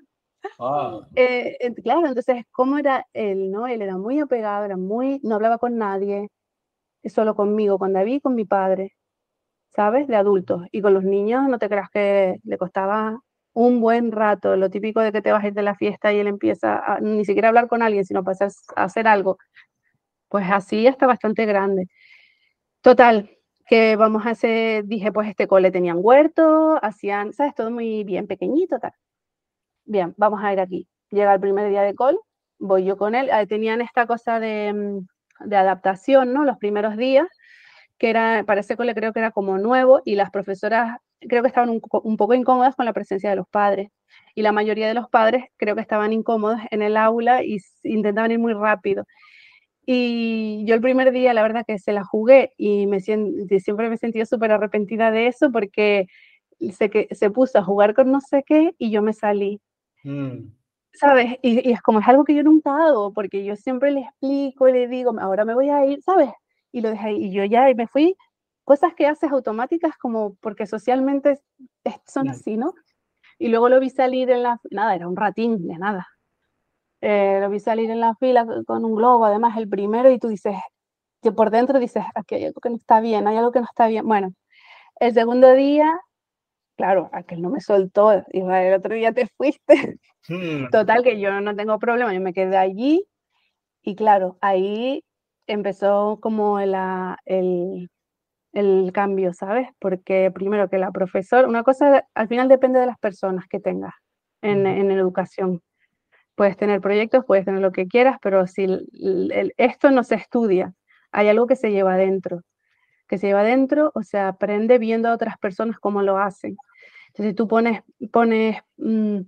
[1.14, 3.50] Eh, claro, entonces, ¿cómo era él?
[3.50, 3.66] ¿no?
[3.66, 6.28] Él era muy apegado, era muy, no hablaba con nadie,
[7.04, 8.94] solo conmigo, con David y con mi padre,
[9.74, 10.06] ¿sabes?
[10.08, 10.62] De adultos.
[10.72, 13.20] Y con los niños, no te creas que le costaba
[13.52, 16.18] un buen rato, lo típico de que te vas a ir de la fiesta y
[16.18, 18.46] él empieza a, ni siquiera a hablar con alguien, sino para
[18.76, 19.38] a hacer algo.
[20.28, 21.86] Pues así está bastante grande.
[22.86, 23.28] Total,
[23.66, 27.52] que vamos a hacer, dije, pues este cole tenían huerto, hacían, ¿sabes?
[27.56, 28.92] Todo muy bien pequeñito, tal.
[29.84, 30.88] Bien, vamos a ir aquí.
[31.10, 32.18] Llega el primer día de cole,
[32.58, 33.30] voy yo con él.
[33.48, 36.44] Tenían esta cosa de, mm, de adaptación, ¿no?
[36.44, 37.26] Los primeros días,
[37.98, 41.48] que era, para ese cole creo que era como nuevo, y las profesoras creo que
[41.48, 43.90] estaban un, un poco incómodas con la presencia de los padres
[44.34, 48.32] y la mayoría de los padres creo que estaban incómodos en el aula y intentaban
[48.32, 49.04] ir muy rápido.
[49.88, 53.94] Y yo el primer día, la verdad que se la jugué y me siempre me
[53.94, 56.08] he sentido súper arrepentida de eso porque
[56.72, 59.60] se, que, se puso a jugar con no sé qué y yo me salí.
[60.02, 60.48] Mm.
[60.92, 61.38] ¿Sabes?
[61.42, 64.72] Y, es como es algo que yo nunca hago porque yo siempre le explico y
[64.72, 66.30] le digo, ahora me voy a ir, ¿sabes?
[66.72, 67.26] Y lo dejé ahí.
[67.26, 68.16] Y yo ya me fui,
[68.64, 71.40] cosas que haces automáticas como porque socialmente
[72.06, 72.74] son así, ¿no?
[73.38, 76.08] Y luego lo vi salir en la, nada, era un ratín de nada.
[77.08, 80.26] Eh, lo vi salir en la fila con un globo, además el primero, y tú
[80.26, 80.56] dices,
[81.22, 83.66] que por dentro dices, aquí hay algo que no está bien, hay algo que no
[83.66, 84.04] está bien.
[84.08, 84.32] Bueno,
[84.98, 85.96] el segundo día,
[86.76, 90.00] claro, aquel no me soltó, y el otro día te fuiste.
[90.28, 90.68] Hmm.
[90.72, 93.06] Total, que yo no tengo problema, yo me quedé allí,
[93.82, 95.04] y claro, ahí
[95.46, 97.88] empezó como la, el,
[98.52, 99.68] el cambio, ¿sabes?
[99.78, 103.94] Porque primero que la profesora, una cosa al final depende de las personas que tengas
[104.42, 105.62] en, en educación
[106.36, 108.66] puedes tener proyectos, puedes tener lo que quieras, pero si
[109.58, 110.74] esto no se estudia,
[111.12, 112.42] hay algo que se lleva adentro,
[113.08, 116.56] que se lleva adentro o se aprende viendo a otras personas cómo lo hacen.
[117.08, 117.82] Entonces tú pones,
[118.12, 119.20] pones mm,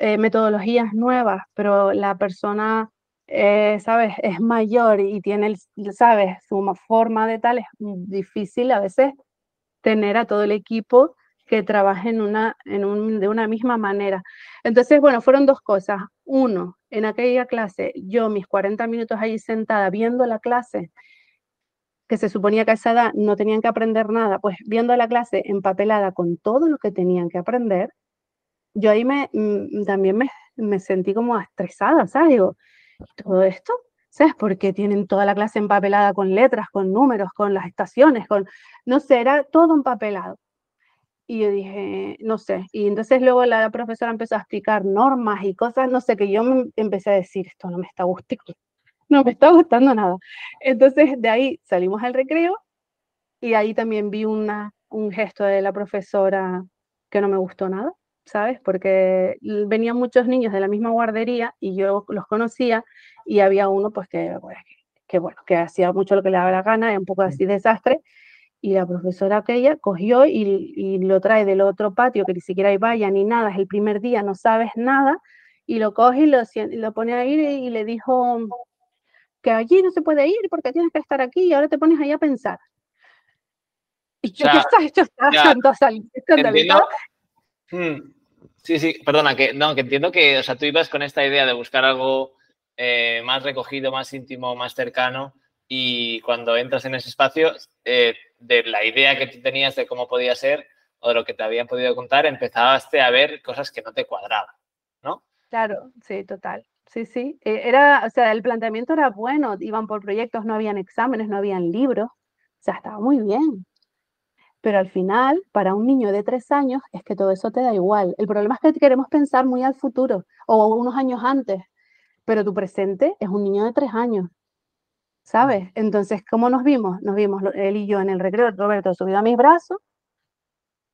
[0.00, 2.90] eh, metodologías nuevas, pero la persona,
[3.26, 5.54] eh, ¿sabes?, es mayor y tiene,
[5.92, 9.12] ¿sabes?, su forma de tal, es difícil a veces
[9.82, 11.16] tener a todo el equipo
[11.52, 14.22] que trabajen una, de una misma manera.
[14.64, 16.00] Entonces, bueno, fueron dos cosas.
[16.24, 20.90] Uno, en aquella clase, yo mis 40 minutos ahí sentada viendo la clase,
[22.08, 25.08] que se suponía que a esa edad no tenían que aprender nada, pues viendo la
[25.08, 27.90] clase empapelada con todo lo que tenían que aprender,
[28.74, 32.30] yo ahí me, mm, también me, me sentí como estresada, ¿sabes?
[32.30, 32.56] Digo,
[33.16, 33.74] todo esto?
[34.10, 34.34] ¿Sabes?
[34.38, 38.46] Porque tienen toda la clase empapelada con letras, con números, con las estaciones, con,
[38.86, 40.38] no sé, era todo empapelado.
[41.32, 42.66] Y yo dije, no sé.
[42.72, 46.42] Y entonces luego la profesora empezó a explicar normas y cosas, no sé, que yo
[46.42, 48.44] me empecé a decir, esto no me está gustando,
[49.08, 50.16] no me está gustando nada.
[50.60, 52.58] Entonces de ahí salimos al recreo
[53.40, 56.64] y ahí también vi una, un gesto de la profesora
[57.08, 57.94] que no me gustó nada,
[58.26, 58.60] ¿sabes?
[58.60, 62.84] Porque venían muchos niños de la misma guardería y yo los conocía
[63.24, 64.36] y había uno pues que,
[65.08, 67.46] que, bueno, que hacía mucho lo que le daba la gana, era un poco así
[67.46, 68.02] desastre
[68.64, 72.78] y la profesora aquella cogió y, lo trae del otro patio, que ni siquiera hay
[72.78, 75.18] valla ni nada, es el primer día, no sabes nada,
[75.66, 76.38] y lo coge y lo,
[76.70, 78.38] lo pone ahí y le dijo
[79.42, 82.00] que allí no se puede ir porque tienes que estar aquí y ahora te pones
[82.00, 82.58] ahí a pensar.
[84.22, 85.02] Y yo, ¿qué estás hecho?
[87.72, 88.12] Hmm.
[88.62, 91.44] Sí, sí, perdona, que, no, que entiendo que, o sea, tú ibas con esta idea
[91.46, 92.36] de buscar algo
[92.76, 95.34] eh, más recogido, más íntimo, más cercano,
[95.66, 97.52] y cuando entras en ese espacio,
[97.84, 100.66] eh, de la idea que tú tenías de cómo podía ser
[101.00, 104.04] o de lo que te habían podido contar, empezaste a ver cosas que no te
[104.04, 104.54] cuadraban,
[105.02, 105.24] ¿no?
[105.48, 106.64] Claro, sí, total.
[106.86, 107.38] Sí, sí.
[107.42, 111.36] E, era, o sea, el planteamiento era bueno, iban por proyectos, no habían exámenes, no
[111.38, 113.66] habían libros, o sea, estaba muy bien.
[114.60, 117.74] Pero al final, para un niño de tres años, es que todo eso te da
[117.74, 118.14] igual.
[118.18, 121.60] El problema es que queremos pensar muy al futuro o unos años antes,
[122.24, 124.28] pero tu presente es un niño de tres años.
[125.22, 125.70] ¿Sabes?
[125.74, 127.00] Entonces, ¿cómo nos vimos?
[127.02, 129.78] Nos vimos él y yo en el recreo, Roberto subido a mis brazos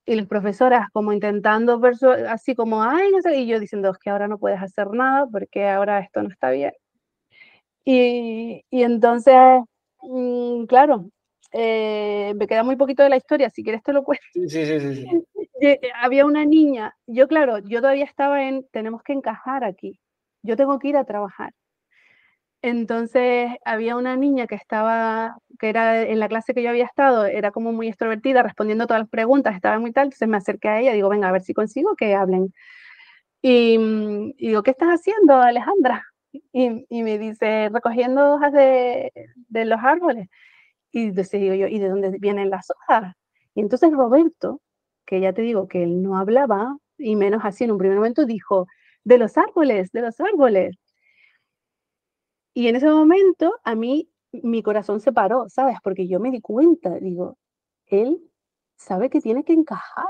[0.07, 1.81] y las profesoras como intentando,
[2.29, 5.27] así como, ay, no sé, y yo diciendo, es que ahora no puedes hacer nada
[5.31, 6.73] porque ahora esto no está bien.
[7.85, 9.35] Y, y entonces,
[10.03, 11.11] mm, claro,
[11.53, 14.25] eh, me queda muy poquito de la historia, si quieres te lo cuento.
[14.33, 15.07] Sí, sí, sí, sí.
[15.61, 19.99] Eh, había una niña, yo claro, yo todavía estaba en, tenemos que encajar aquí,
[20.45, 21.53] yo tengo que ir a trabajar.
[22.63, 27.25] Entonces había una niña que estaba, que era en la clase que yo había estado,
[27.27, 30.81] era como muy extrovertida, respondiendo todas las preguntas, estaba muy tal, entonces me acerqué a
[30.81, 32.53] ella, digo, venga, a ver si consigo que hablen.
[33.43, 36.05] Y, mm, digo, ¿qué estás haciendo, Alejandra?
[36.53, 39.13] Y, me dice, recogiendo hojas de,
[39.49, 40.29] de, los árboles.
[40.93, 43.15] Y entonces digo yo, ¿y de dónde vienen las hojas?
[43.55, 44.61] Y entonces Roberto,
[45.07, 48.27] que ya te digo que él no hablaba, y menos así en un primer momento,
[48.27, 48.67] dijo,
[49.05, 50.77] de los árboles, de los árboles.
[52.59, 55.77] Y en ese momento a mí mi corazón se paró, ¿sabes?
[55.81, 57.39] Porque yo me di cuenta, digo,
[57.87, 58.21] él
[58.75, 60.09] sabe que tiene que encajar.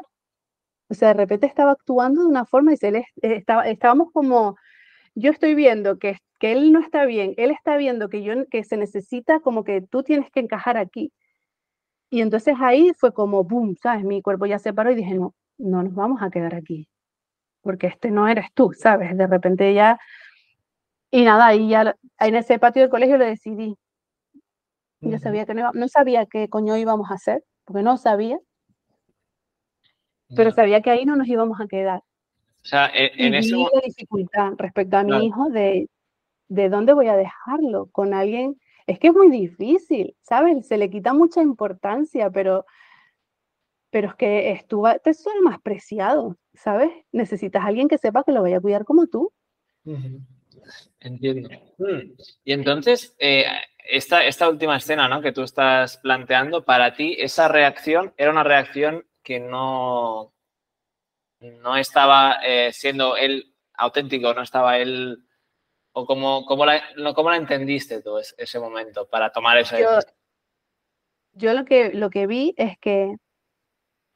[0.89, 4.57] O sea, de repente estaba actuando de una forma y se le, estaba, estábamos como,
[5.15, 8.65] yo estoy viendo que, que él no está bien, él está viendo que, yo, que
[8.65, 11.13] se necesita como que tú tienes que encajar aquí.
[12.09, 14.05] Y entonces ahí fue como, boom, ¿sabes?
[14.05, 16.89] Mi cuerpo ya se paró y dije, no, no nos vamos a quedar aquí,
[17.61, 19.15] porque este no eres tú, ¿sabes?
[19.19, 19.99] De repente ya
[21.11, 23.77] y nada, y ya en ese patio del colegio lo decidí.
[25.01, 28.39] Yo sabía que no, no sabía qué coño íbamos a hacer, porque no sabía.
[30.37, 32.01] pero sabía que ahí no nos íbamos a quedar.
[32.01, 35.89] O sea, e, en, en y la dificultad respecto a mi hijo de,
[36.49, 38.61] de dónde voy a dejarlo con alguien.
[38.87, 40.67] Es que es muy difícil, ¿sabes?
[40.67, 42.67] Se le quita mucha importancia, pero,
[43.91, 46.91] pero es que es tu tesoro más preciado, ¿sabes?
[47.13, 49.33] Necesitas a alguien que sepa que lo vaya a cuidar como tú.
[51.01, 51.49] Entiendo.
[51.79, 52.13] Mm.
[52.45, 53.45] Y entonces, eh,
[53.89, 55.21] esta, esta última escena ¿no?
[55.21, 60.35] que tú estás planteando, para ti, esa reacción era una reacción que no,
[61.41, 65.25] no estaba eh, siendo él auténtico, no estaba él...
[65.93, 66.81] ¿O cómo, cómo, la,
[67.13, 70.15] cómo la entendiste tú ese momento para tomar esa decisión?
[71.33, 73.17] Yo lo que, lo que vi es que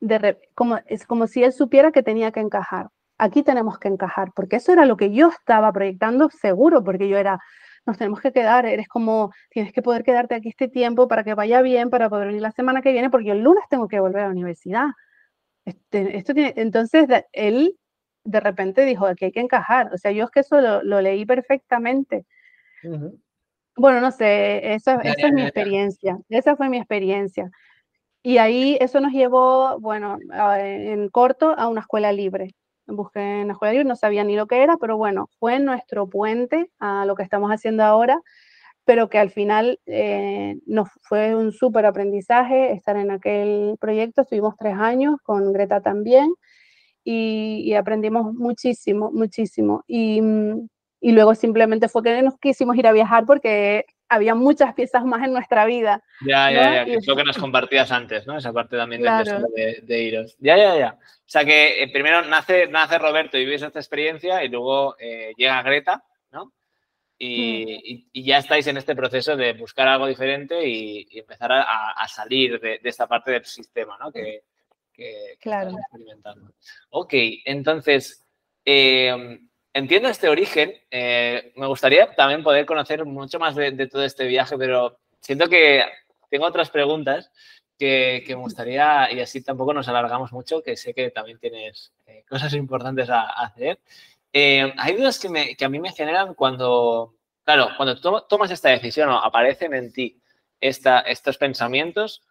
[0.00, 2.90] de, como, es como si él supiera que tenía que encajar.
[3.22, 7.16] Aquí tenemos que encajar, porque eso era lo que yo estaba proyectando seguro, porque yo
[7.16, 7.38] era,
[7.86, 11.34] nos tenemos que quedar, eres como, tienes que poder quedarte aquí este tiempo para que
[11.34, 14.22] vaya bien, para poder venir la semana que viene, porque el lunes tengo que volver
[14.22, 14.86] a la universidad.
[15.64, 17.78] Este, esto tiene, entonces, él
[18.24, 19.94] de repente dijo, aquí hay que encajar.
[19.94, 22.26] O sea, yo es que eso lo, leí perfectamente.
[23.76, 27.52] Bueno, no sé, esa, esa es mi experiencia, esa fue mi experiencia.
[28.20, 30.18] Y ahí eso nos llevó, bueno,
[30.58, 32.56] en corto a una escuela libre.
[32.86, 36.70] Busqué en la escuela no sabía ni lo que era, pero bueno, fue nuestro puente
[36.78, 38.20] a lo que estamos haciendo ahora,
[38.84, 44.22] pero que al final eh, nos fue un súper aprendizaje estar en aquel proyecto.
[44.22, 46.34] Estuvimos tres años con Greta también
[47.04, 49.84] y, aprendimos muchísimo, muchísimo.
[49.86, 50.20] Y,
[51.00, 55.24] y, luego simplemente fue que nos quisimos ir a viajar porque había muchas piezas más
[55.24, 56.02] en nuestra vida.
[56.20, 58.36] Ya, ya, ya, que es lo que nos compartías antes, ¿no?
[58.36, 60.36] Esa parte también de, de, iros.
[60.38, 60.98] Ya, ya, ya.
[61.00, 65.32] O sea que eh, primero nace, nace Roberto y vives esta experiencia y luego eh,
[65.36, 66.52] llega Greta, ¿no?
[67.18, 72.08] Y, y, ya estáis en este proceso de buscar algo diferente y, empezar a, a
[72.08, 74.10] salir de, esta parte del sistema, ¿no?
[74.10, 74.42] Que,
[74.92, 75.70] que, claro.
[75.70, 76.52] experimentando.
[76.90, 78.26] Ok, entonces,
[78.64, 79.38] eh,
[79.72, 80.74] entiendo este origen.
[80.90, 85.84] Eh, me gustaría también poder conocer mucho más de, todo este viaje, pero siento que
[86.30, 87.30] tengo otras preguntas
[87.78, 92.24] que, me gustaría, y así tampoco nos alargamos mucho, que sé que también tienes eh,
[92.28, 93.80] cosas importantes a, hacer.
[94.32, 97.14] hay dudas que, que, a mí me generan cuando,
[97.44, 100.20] claro, cuando tomas esta decisión o aparecen en ti
[100.60, 102.22] esta, estos pensamientos,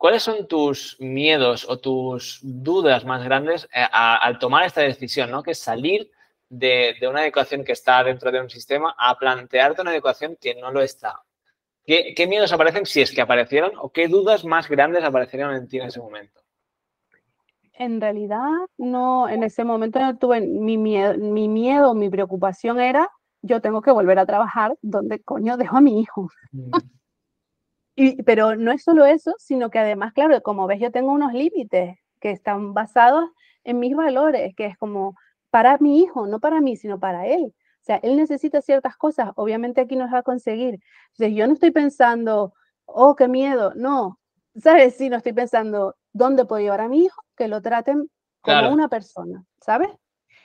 [0.00, 5.42] ¿Cuáles son tus miedos o tus dudas más grandes eh, al tomar esta decisión, ¿no?
[5.42, 6.10] que es salir
[6.48, 10.70] de, una educación que está dentro de un sistema a plantearte una educación que no
[10.70, 11.20] lo está?
[11.84, 15.76] ¿Qué, miedos aparecen si es que aparecieron o qué dudas más grandes aparecieron en ti
[15.76, 16.40] en ese momento?
[17.74, 18.48] En realidad,
[18.78, 23.10] no, en ese momento no tuve mi miedo, mi miedo, mi preocupación era,
[23.42, 26.30] yo tengo que volver a trabajar, ¿dónde coño dejo a mi hijo?
[26.52, 26.70] Mm
[28.24, 31.98] pero no es solo eso, sino que además, claro, como ves, yo tengo unos límites
[32.20, 33.30] que están basados
[33.64, 35.14] en mis valores, que es como
[35.50, 37.52] para mi hijo, no para mí, sino para él.
[37.80, 40.80] O sea, él necesita ciertas cosas, obviamente aquí nos va a conseguir.
[41.12, 42.52] Entonces, yo no estoy pensando,
[42.86, 44.18] oh, qué miedo, no,
[44.56, 44.96] ¿sabes?
[44.96, 47.22] Sí, no estoy pensando, ¿dónde puedo llevar a mi hijo?
[47.36, 48.10] Que lo traten
[48.42, 49.90] como una persona, ¿sabes?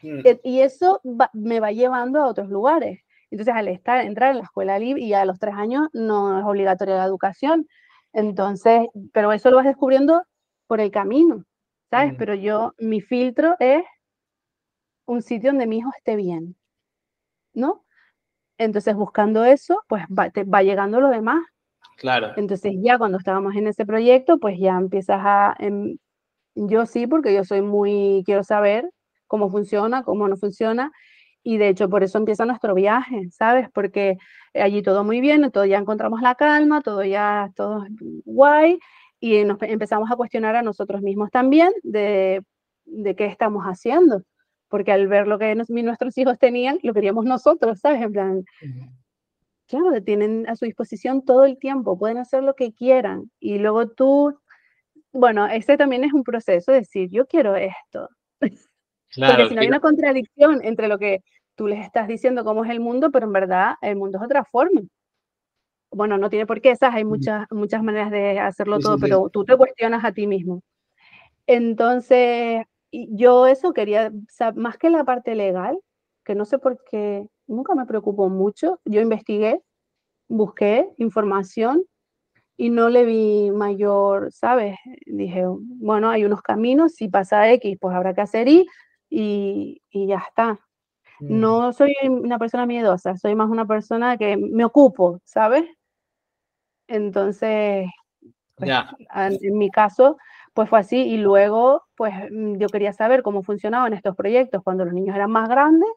[0.02, 0.20] Mm.
[0.26, 1.02] E, y eso
[1.34, 3.00] me va llevando a otros lugares.
[3.36, 6.46] Entonces, al estar, entrar en la escuela libre y a los tres años no es
[6.46, 7.68] obligatoria la educación.
[8.14, 10.24] Entonces, pero eso lo vas descubriendo
[10.68, 11.44] por el camino,
[11.92, 12.14] ¿sabes?
[12.18, 13.84] Pero yo, mi filtro es
[15.06, 16.56] un sitio donde mi hijo esté bien,
[17.54, 17.84] ¿no?
[18.58, 21.44] Entonces, buscando eso, pues va, te va llegando lo demás.
[21.98, 22.32] Claro.
[22.38, 25.58] Entonces, ya cuando estábamos en ese proyecto, pues ya empiezas a.
[25.60, 25.98] Em,
[26.56, 28.24] yo sí, porque yo soy muy.
[28.26, 28.90] Quiero saber
[29.28, 30.94] cómo funciona, cómo no funciona.
[31.48, 33.70] Y de hecho por eso empieza nuestro viaje, ¿sabes?
[33.72, 34.18] Porque
[34.56, 37.86] allí todo muy bien, todo ya encontramos la calma, todo ya, todo
[38.26, 38.80] guay,
[39.20, 42.42] y nos empezamos a cuestionar a nosotros mismos también de,
[42.86, 44.24] de qué estamos haciendo,
[44.70, 48.02] porque al ver lo que nuestros hijos tenían, lo queríamos nosotros, ¿sabes?
[48.02, 48.44] En plan,
[49.68, 53.88] claro, tienen a su disposición todo el tiempo, pueden hacer lo que quieran, y luego
[53.88, 54.36] tú,
[55.14, 58.10] bueno, este también es un proceso, de decir, yo quiero esto.
[59.16, 61.24] Porque si no hay una contradicción entre lo que
[61.56, 64.44] tú les estás diciendo cómo es el mundo, pero en verdad el mundo es otra
[64.44, 64.82] forma.
[65.92, 69.46] Bueno, no tiene por qué esas, hay muchas, muchas maneras de hacerlo todo, pero tú
[69.46, 70.62] te cuestionas a ti mismo.
[71.48, 74.12] Entonces, yo eso quería,
[74.56, 75.80] más que la parte legal,
[76.26, 79.62] que no sé por qué, nunca me preocupó mucho, yo investigué,
[80.28, 81.84] busqué información
[82.58, 84.78] y no le vi mayor, ¿sabes?
[85.06, 88.68] Dije, bueno, hay unos caminos, si pasa X, pues habrá que hacer Y,
[89.10, 90.60] y, y ya está.
[91.20, 91.40] Mm.
[91.40, 95.66] No soy una persona miedosa, soy más una persona que me ocupo, ¿sabes?
[96.88, 97.88] Entonces,
[98.56, 98.72] pues,
[99.42, 100.18] en mi caso,
[100.54, 100.98] pues fue así.
[101.02, 105.32] Y luego, pues mm, yo quería saber cómo funcionaban estos proyectos cuando los niños eran
[105.32, 105.90] más grandes.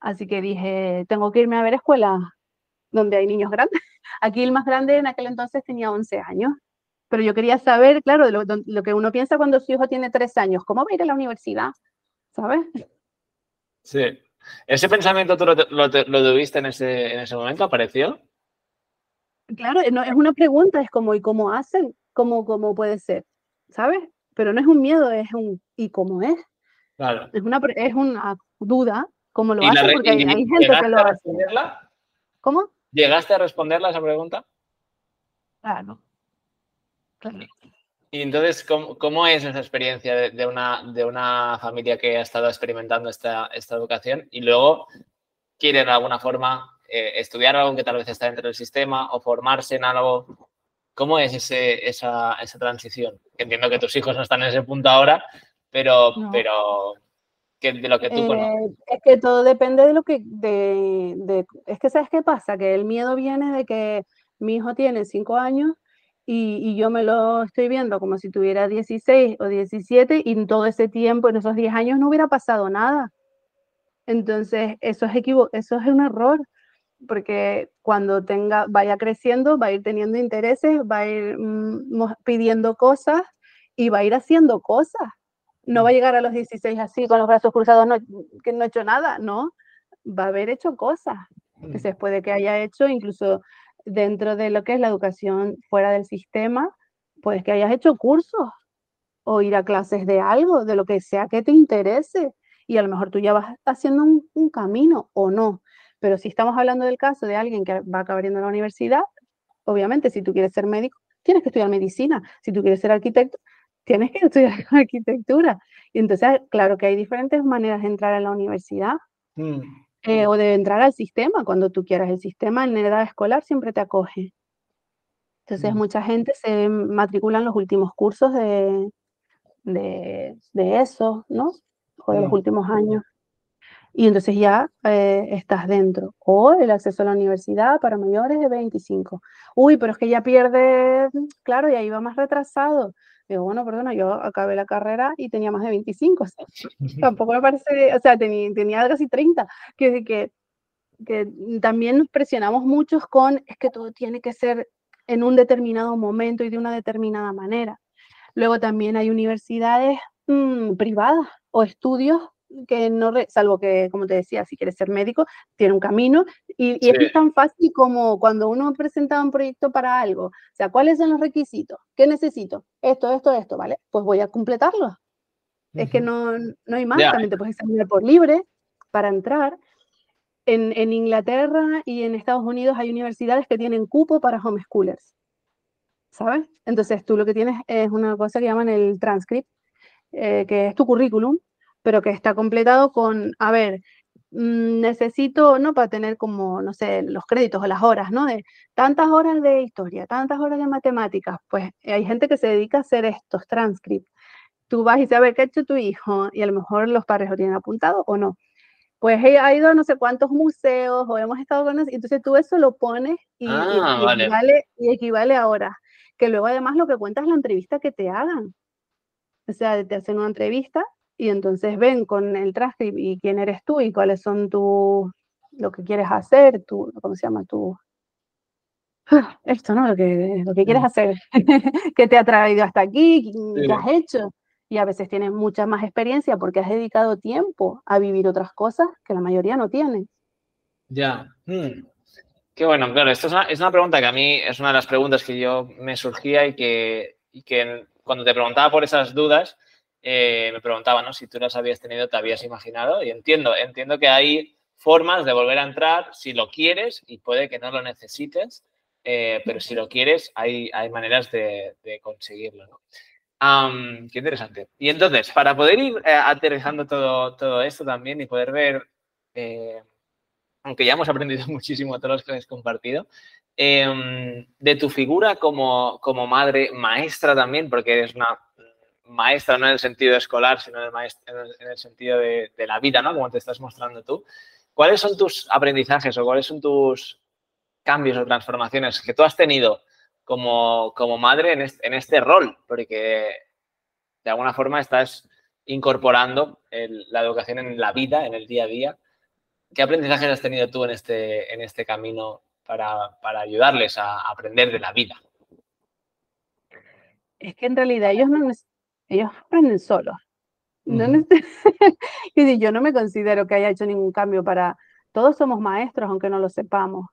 [0.00, 2.20] Así que dije, tengo que irme a ver escuelas
[2.90, 3.80] donde hay niños grandes.
[4.20, 6.52] Aquí el más grande en aquel entonces tenía 11 años.
[7.08, 10.36] Pero yo quería saber, claro, lo, lo que uno piensa cuando su hijo tiene 3
[10.38, 11.70] años, ¿cómo va a ir a la universidad?
[12.30, 12.60] ¿Sabes?
[13.82, 14.20] Sí.
[14.66, 17.64] ¿Ese pensamiento tú lo, lo, tuviste en ese, en ese momento?
[17.64, 18.20] ¿Apareció?
[19.56, 21.94] Claro, no, es una pregunta, es como, ¿y cómo hacen?
[22.12, 23.24] ¿Cómo, cómo puede ser?
[23.68, 24.00] ¿Sabes?
[24.34, 26.36] Pero no es un miedo, es un, ¿y cómo es?
[26.96, 27.28] Claro.
[27.32, 29.92] Es una, es una duda, ¿cómo lo hace?
[29.92, 31.30] Porque hay, hay gente que lo hace.
[32.40, 32.70] ¿Cómo?
[32.92, 34.44] ¿Llegaste a responderla a esa pregunta?
[35.60, 36.00] Claro.
[37.18, 37.38] claro.
[38.12, 42.22] Y entonces, ¿cómo, cómo es esa experiencia de, de, una, de una familia que ha
[42.22, 44.88] estado experimentando esta, esta educación y luego
[45.58, 49.20] quiere de alguna forma eh, estudiar algo que tal vez está dentro del sistema o
[49.20, 50.48] formarse en algo?
[50.92, 53.16] ¿Cómo es ese, esa, esa transición?
[53.38, 55.24] Entiendo que tus hijos no están en ese punto ahora,
[55.70, 56.30] pero, no.
[56.32, 56.94] pero
[57.60, 58.32] que de lo que tú.
[58.32, 62.58] Eh, es que todo depende de lo que, de, de, es que sabes qué pasa,
[62.58, 64.02] que el miedo viene de que
[64.40, 65.74] mi hijo tiene cinco años
[66.32, 70.46] y, y, yo me lo estoy viendo como si tuviera 16 o 17 y en
[70.46, 73.10] todo ese tiempo, en esos 10 años no hubiera pasado nada.
[74.06, 76.38] Entonces, eso es, equivo eso es un error,
[77.08, 82.76] porque cuando tenga, vaya creciendo, va a ir teniendo intereses, va a ir mm, pidiendo
[82.76, 83.22] cosas
[83.74, 85.08] y va a ir haciendo cosas.
[85.64, 87.96] No va a llegar a los 16 así con los brazos cruzados, no,
[88.44, 89.50] que no ha hecho nada, no.
[90.06, 91.16] Va a haber hecho cosas
[91.72, 93.42] que se puede que haya hecho incluso
[93.92, 96.74] dentro de lo que es la educación fuera del sistema,
[97.22, 98.48] pues que hayas hecho cursos
[99.24, 102.32] o ir a clases de algo, de lo que sea que te interese.
[102.66, 105.62] Y a lo mejor tú ya vas haciendo un, un camino o no.
[105.98, 109.02] Pero si estamos hablando del caso de alguien que va acabar yendo a la universidad,
[109.64, 112.22] obviamente si tú quieres ser médico, tienes que estudiar medicina.
[112.42, 113.38] Si tú quieres ser arquitecto,
[113.84, 115.58] tienes que estudiar arquitectura.
[115.92, 118.94] Y entonces, claro que hay diferentes maneras de entrar a la universidad.
[119.36, 122.10] Mm eh, o de entrar al sistema cuando tú quieras.
[122.10, 124.32] El sistema en edad escolar siempre te acoge.
[125.46, 125.78] Entonces, mm.
[125.78, 128.90] mucha gente se matricula en los últimos cursos de,
[129.64, 131.52] de, de eso, ¿no?
[132.06, 133.02] O de los últimos años.
[133.92, 136.14] Y entonces ya eh, estás dentro.
[136.20, 139.20] O el acceso a la universidad para mayores de 25.
[139.56, 141.08] Uy, pero es que ya pierde,
[141.42, 142.94] claro, y ahí va más retrasado.
[143.30, 146.44] Digo, bueno, perdona, yo acabé la carrera y tenía más de 25, o sea,
[147.00, 150.32] tampoco me parece, o sea, tenía, tenía casi 30, que, que,
[151.06, 151.28] que
[151.62, 154.68] también nos presionamos muchos con, es que todo tiene que ser
[155.06, 157.80] en un determinado momento y de una determinada manera.
[158.34, 162.20] Luego también hay universidades mmm, privadas o estudios
[162.66, 165.26] que no, salvo que, como te decía, si quieres ser médico,
[165.56, 166.96] tiene un camino y, y sí.
[166.98, 171.10] es tan fácil como cuando uno presenta un proyecto para algo, o sea, ¿cuáles son
[171.10, 171.78] los requisitos?
[171.96, 172.64] ¿Qué necesito?
[172.82, 173.78] Esto, esto, esto, ¿vale?
[173.90, 174.86] Pues voy a completarlo.
[174.86, 174.90] Uh
[175.78, 175.82] -huh.
[175.82, 177.12] Es que no, no hay más, yeah.
[177.12, 178.42] también te puedes examinar por libre
[178.90, 179.56] para entrar.
[180.46, 185.14] En, en, Inglaterra y en Estados Unidos hay universidades que tienen cupo para homeschoolers,
[186.10, 186.48] ¿sabes?
[186.64, 189.46] Entonces tú lo que tienes es una cosa que llaman el transcript,
[190.12, 191.38] eh, que es tu currículum,
[191.82, 193.80] pero que está completado con, a ver,
[194.30, 195.74] mmm, necesito, ¿no?
[195.74, 198.26] Para tener como, no sé, los créditos o las horas, ¿no?
[198.26, 202.78] De tantas horas de historia, tantas horas de matemáticas, pues hay gente que se dedica
[202.78, 204.08] a hacer estos transcripts.
[204.68, 207.30] Tú vas y sabes qué ha hecho tu hijo y a lo mejor los padres
[207.30, 208.36] lo tienen apuntado o no.
[209.00, 212.36] Pues ha ido a no sé cuántos museos o hemos estado con eso, entonces tú
[212.36, 214.24] eso lo pones y, ah, y, vale.
[214.24, 215.72] equivale, y equivale a horas.
[216.18, 218.54] Que luego además lo que cuenta es la entrevista que te hagan.
[219.48, 220.84] O sea, te hacen una entrevista
[221.20, 225.12] y entonces ven con el transcript y quién eres tú y cuáles son tus,
[225.52, 227.44] lo que quieres hacer, tu, ¿cómo se llama?
[227.44, 227.76] Tu,
[229.44, 229.86] esto, ¿no?
[229.86, 231.16] Lo que, lo que quieres hacer,
[231.94, 233.70] qué te ha traído hasta aquí, qué sí.
[233.70, 234.30] has hecho.
[234.70, 238.88] Y a veces tienes mucha más experiencia porque has dedicado tiempo a vivir otras cosas
[239.04, 240.08] que la mayoría no tienen.
[240.88, 241.26] Ya.
[241.44, 241.84] Hmm.
[242.54, 244.74] Qué bueno, claro, esto es una, es una, pregunta que a mí es una de
[244.74, 249.12] las preguntas que yo me surgía y que, y que cuando te preguntaba por esas
[249.12, 249.58] dudas,
[250.02, 251.12] eh, me preguntaba, ¿no?
[251.12, 253.02] Si tú las habías tenido, te habías imaginado.
[253.02, 257.48] Y entiendo, entiendo que hay formas de volver a entrar si lo quieres y puede
[257.48, 258.64] que no lo necesites,
[259.04, 262.80] eh, pero si lo quieres, hay, hay maneras de, conseguirlo, ¿no?
[264.10, 264.68] Qué interesante.
[264.78, 268.86] Y entonces, para poder ir eh, aterrizando todo, todo esto también y poder ver,
[270.62, 273.06] aunque ya hemos aprendido muchísimo todos los que has compartido,
[273.62, 278.38] eh, de tu figura como, como madre, maestra también, porque eres una
[279.10, 282.52] maestra no en el sentido escolar, sino el, maestra, en el, en el sentido de,
[282.56, 283.12] de, la vida, ¿no?
[283.14, 284.24] Como te estás mostrando tú.
[284.74, 287.20] ¿Cuáles son tus aprendizajes o cuáles son tus
[287.82, 289.82] cambios o transformaciones que tú has tenido
[290.24, 292.56] como, como madre en este, en este, rol?
[292.66, 293.28] Porque
[294.24, 295.28] de alguna forma estás
[295.66, 298.98] incorporando la educación en la vida, en el día a día.
[299.74, 304.80] ¿Qué aprendizajes has tenido tú en este, en este camino para, ayudarles a aprender de
[304.80, 305.20] la vida?
[307.38, 308.50] Es que en realidad ellos, no,
[309.10, 310.16] ellos aprenden solos.
[310.86, 311.04] No
[312.58, 314.78] yo no me considero que haya hecho ningún cambio para...
[315.12, 317.06] Todos somos maestros, aunque no lo sepamos.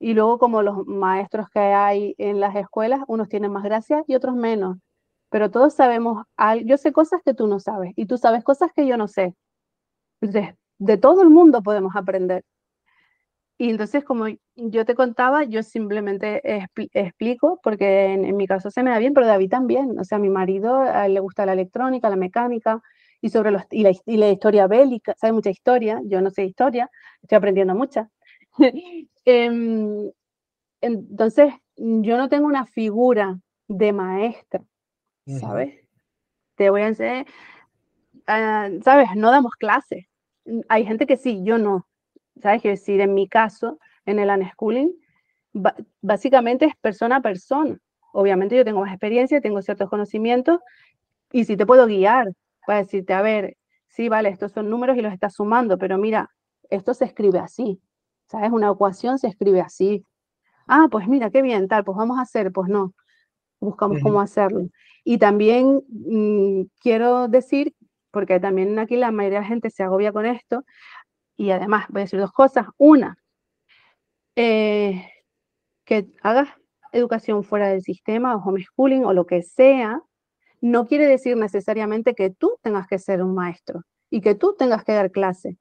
[0.00, 4.14] Y luego como los maestros que hay en las escuelas, unos tienen más gracia y
[4.14, 4.78] otros menos.
[5.30, 6.24] Pero todos sabemos,
[6.64, 9.34] yo sé cosas que tú no sabes y tú sabes cosas que yo no sé.
[10.20, 12.42] De, de todo el mundo podemos aprender.
[13.62, 16.42] Y entonces, como yo te contaba, yo simplemente
[16.94, 19.96] explico, porque en, mi caso se me da bien, pero David también.
[20.00, 22.82] O sea, a mi marido a él le gusta la electrónica, la mecánica,
[23.20, 26.44] y sobre los, y la, y la historia bélica, sabe mucha historia, yo no sé
[26.44, 26.90] historia,
[27.22, 28.10] estoy aprendiendo mucha.
[29.24, 30.10] Em,
[30.80, 33.38] entonces, yo no tengo una figura
[33.68, 34.64] de maestra,
[35.38, 35.72] ¿sabes?
[36.56, 37.26] Te voy a enseñar,
[38.26, 39.10] ah, ¿sabes?
[39.14, 40.06] No damos clases.
[40.68, 41.86] Hay gente que sí, yo no.
[42.40, 42.62] ¿Sabes?
[42.62, 44.92] Quiero decir, en mi caso, en el unschooling,
[46.00, 47.78] básicamente es persona a persona.
[48.12, 50.60] Obviamente yo tengo más experiencia, tengo ciertos conocimientos
[51.30, 52.32] y sí te puedo guiar
[52.66, 53.56] para decirte, a ver,
[53.88, 56.30] sí, vale, estos son números y los estás sumando, pero mira,
[56.70, 57.80] esto se escribe así.
[58.26, 58.50] ¿Sabes?
[58.50, 60.06] Una ecuación se escribe así.
[60.66, 62.94] Ah, pues mira, qué bien, tal, pues vamos a hacer, pues no.
[63.60, 64.68] Buscamos cómo hacerlo.
[65.04, 67.74] Y también mm, quiero decir,
[68.10, 70.64] porque también aquí la mayoría de la gente se agobia con esto,
[71.42, 72.68] y además voy a decir dos cosas.
[72.78, 73.18] Una,
[74.36, 75.08] eh,
[75.84, 76.48] que hagas
[76.92, 80.00] educación fuera del sistema o homeschooling o lo que sea,
[80.60, 84.84] no quiere decir necesariamente que tú tengas que ser un maestro y que tú tengas
[84.84, 85.58] que dar clase.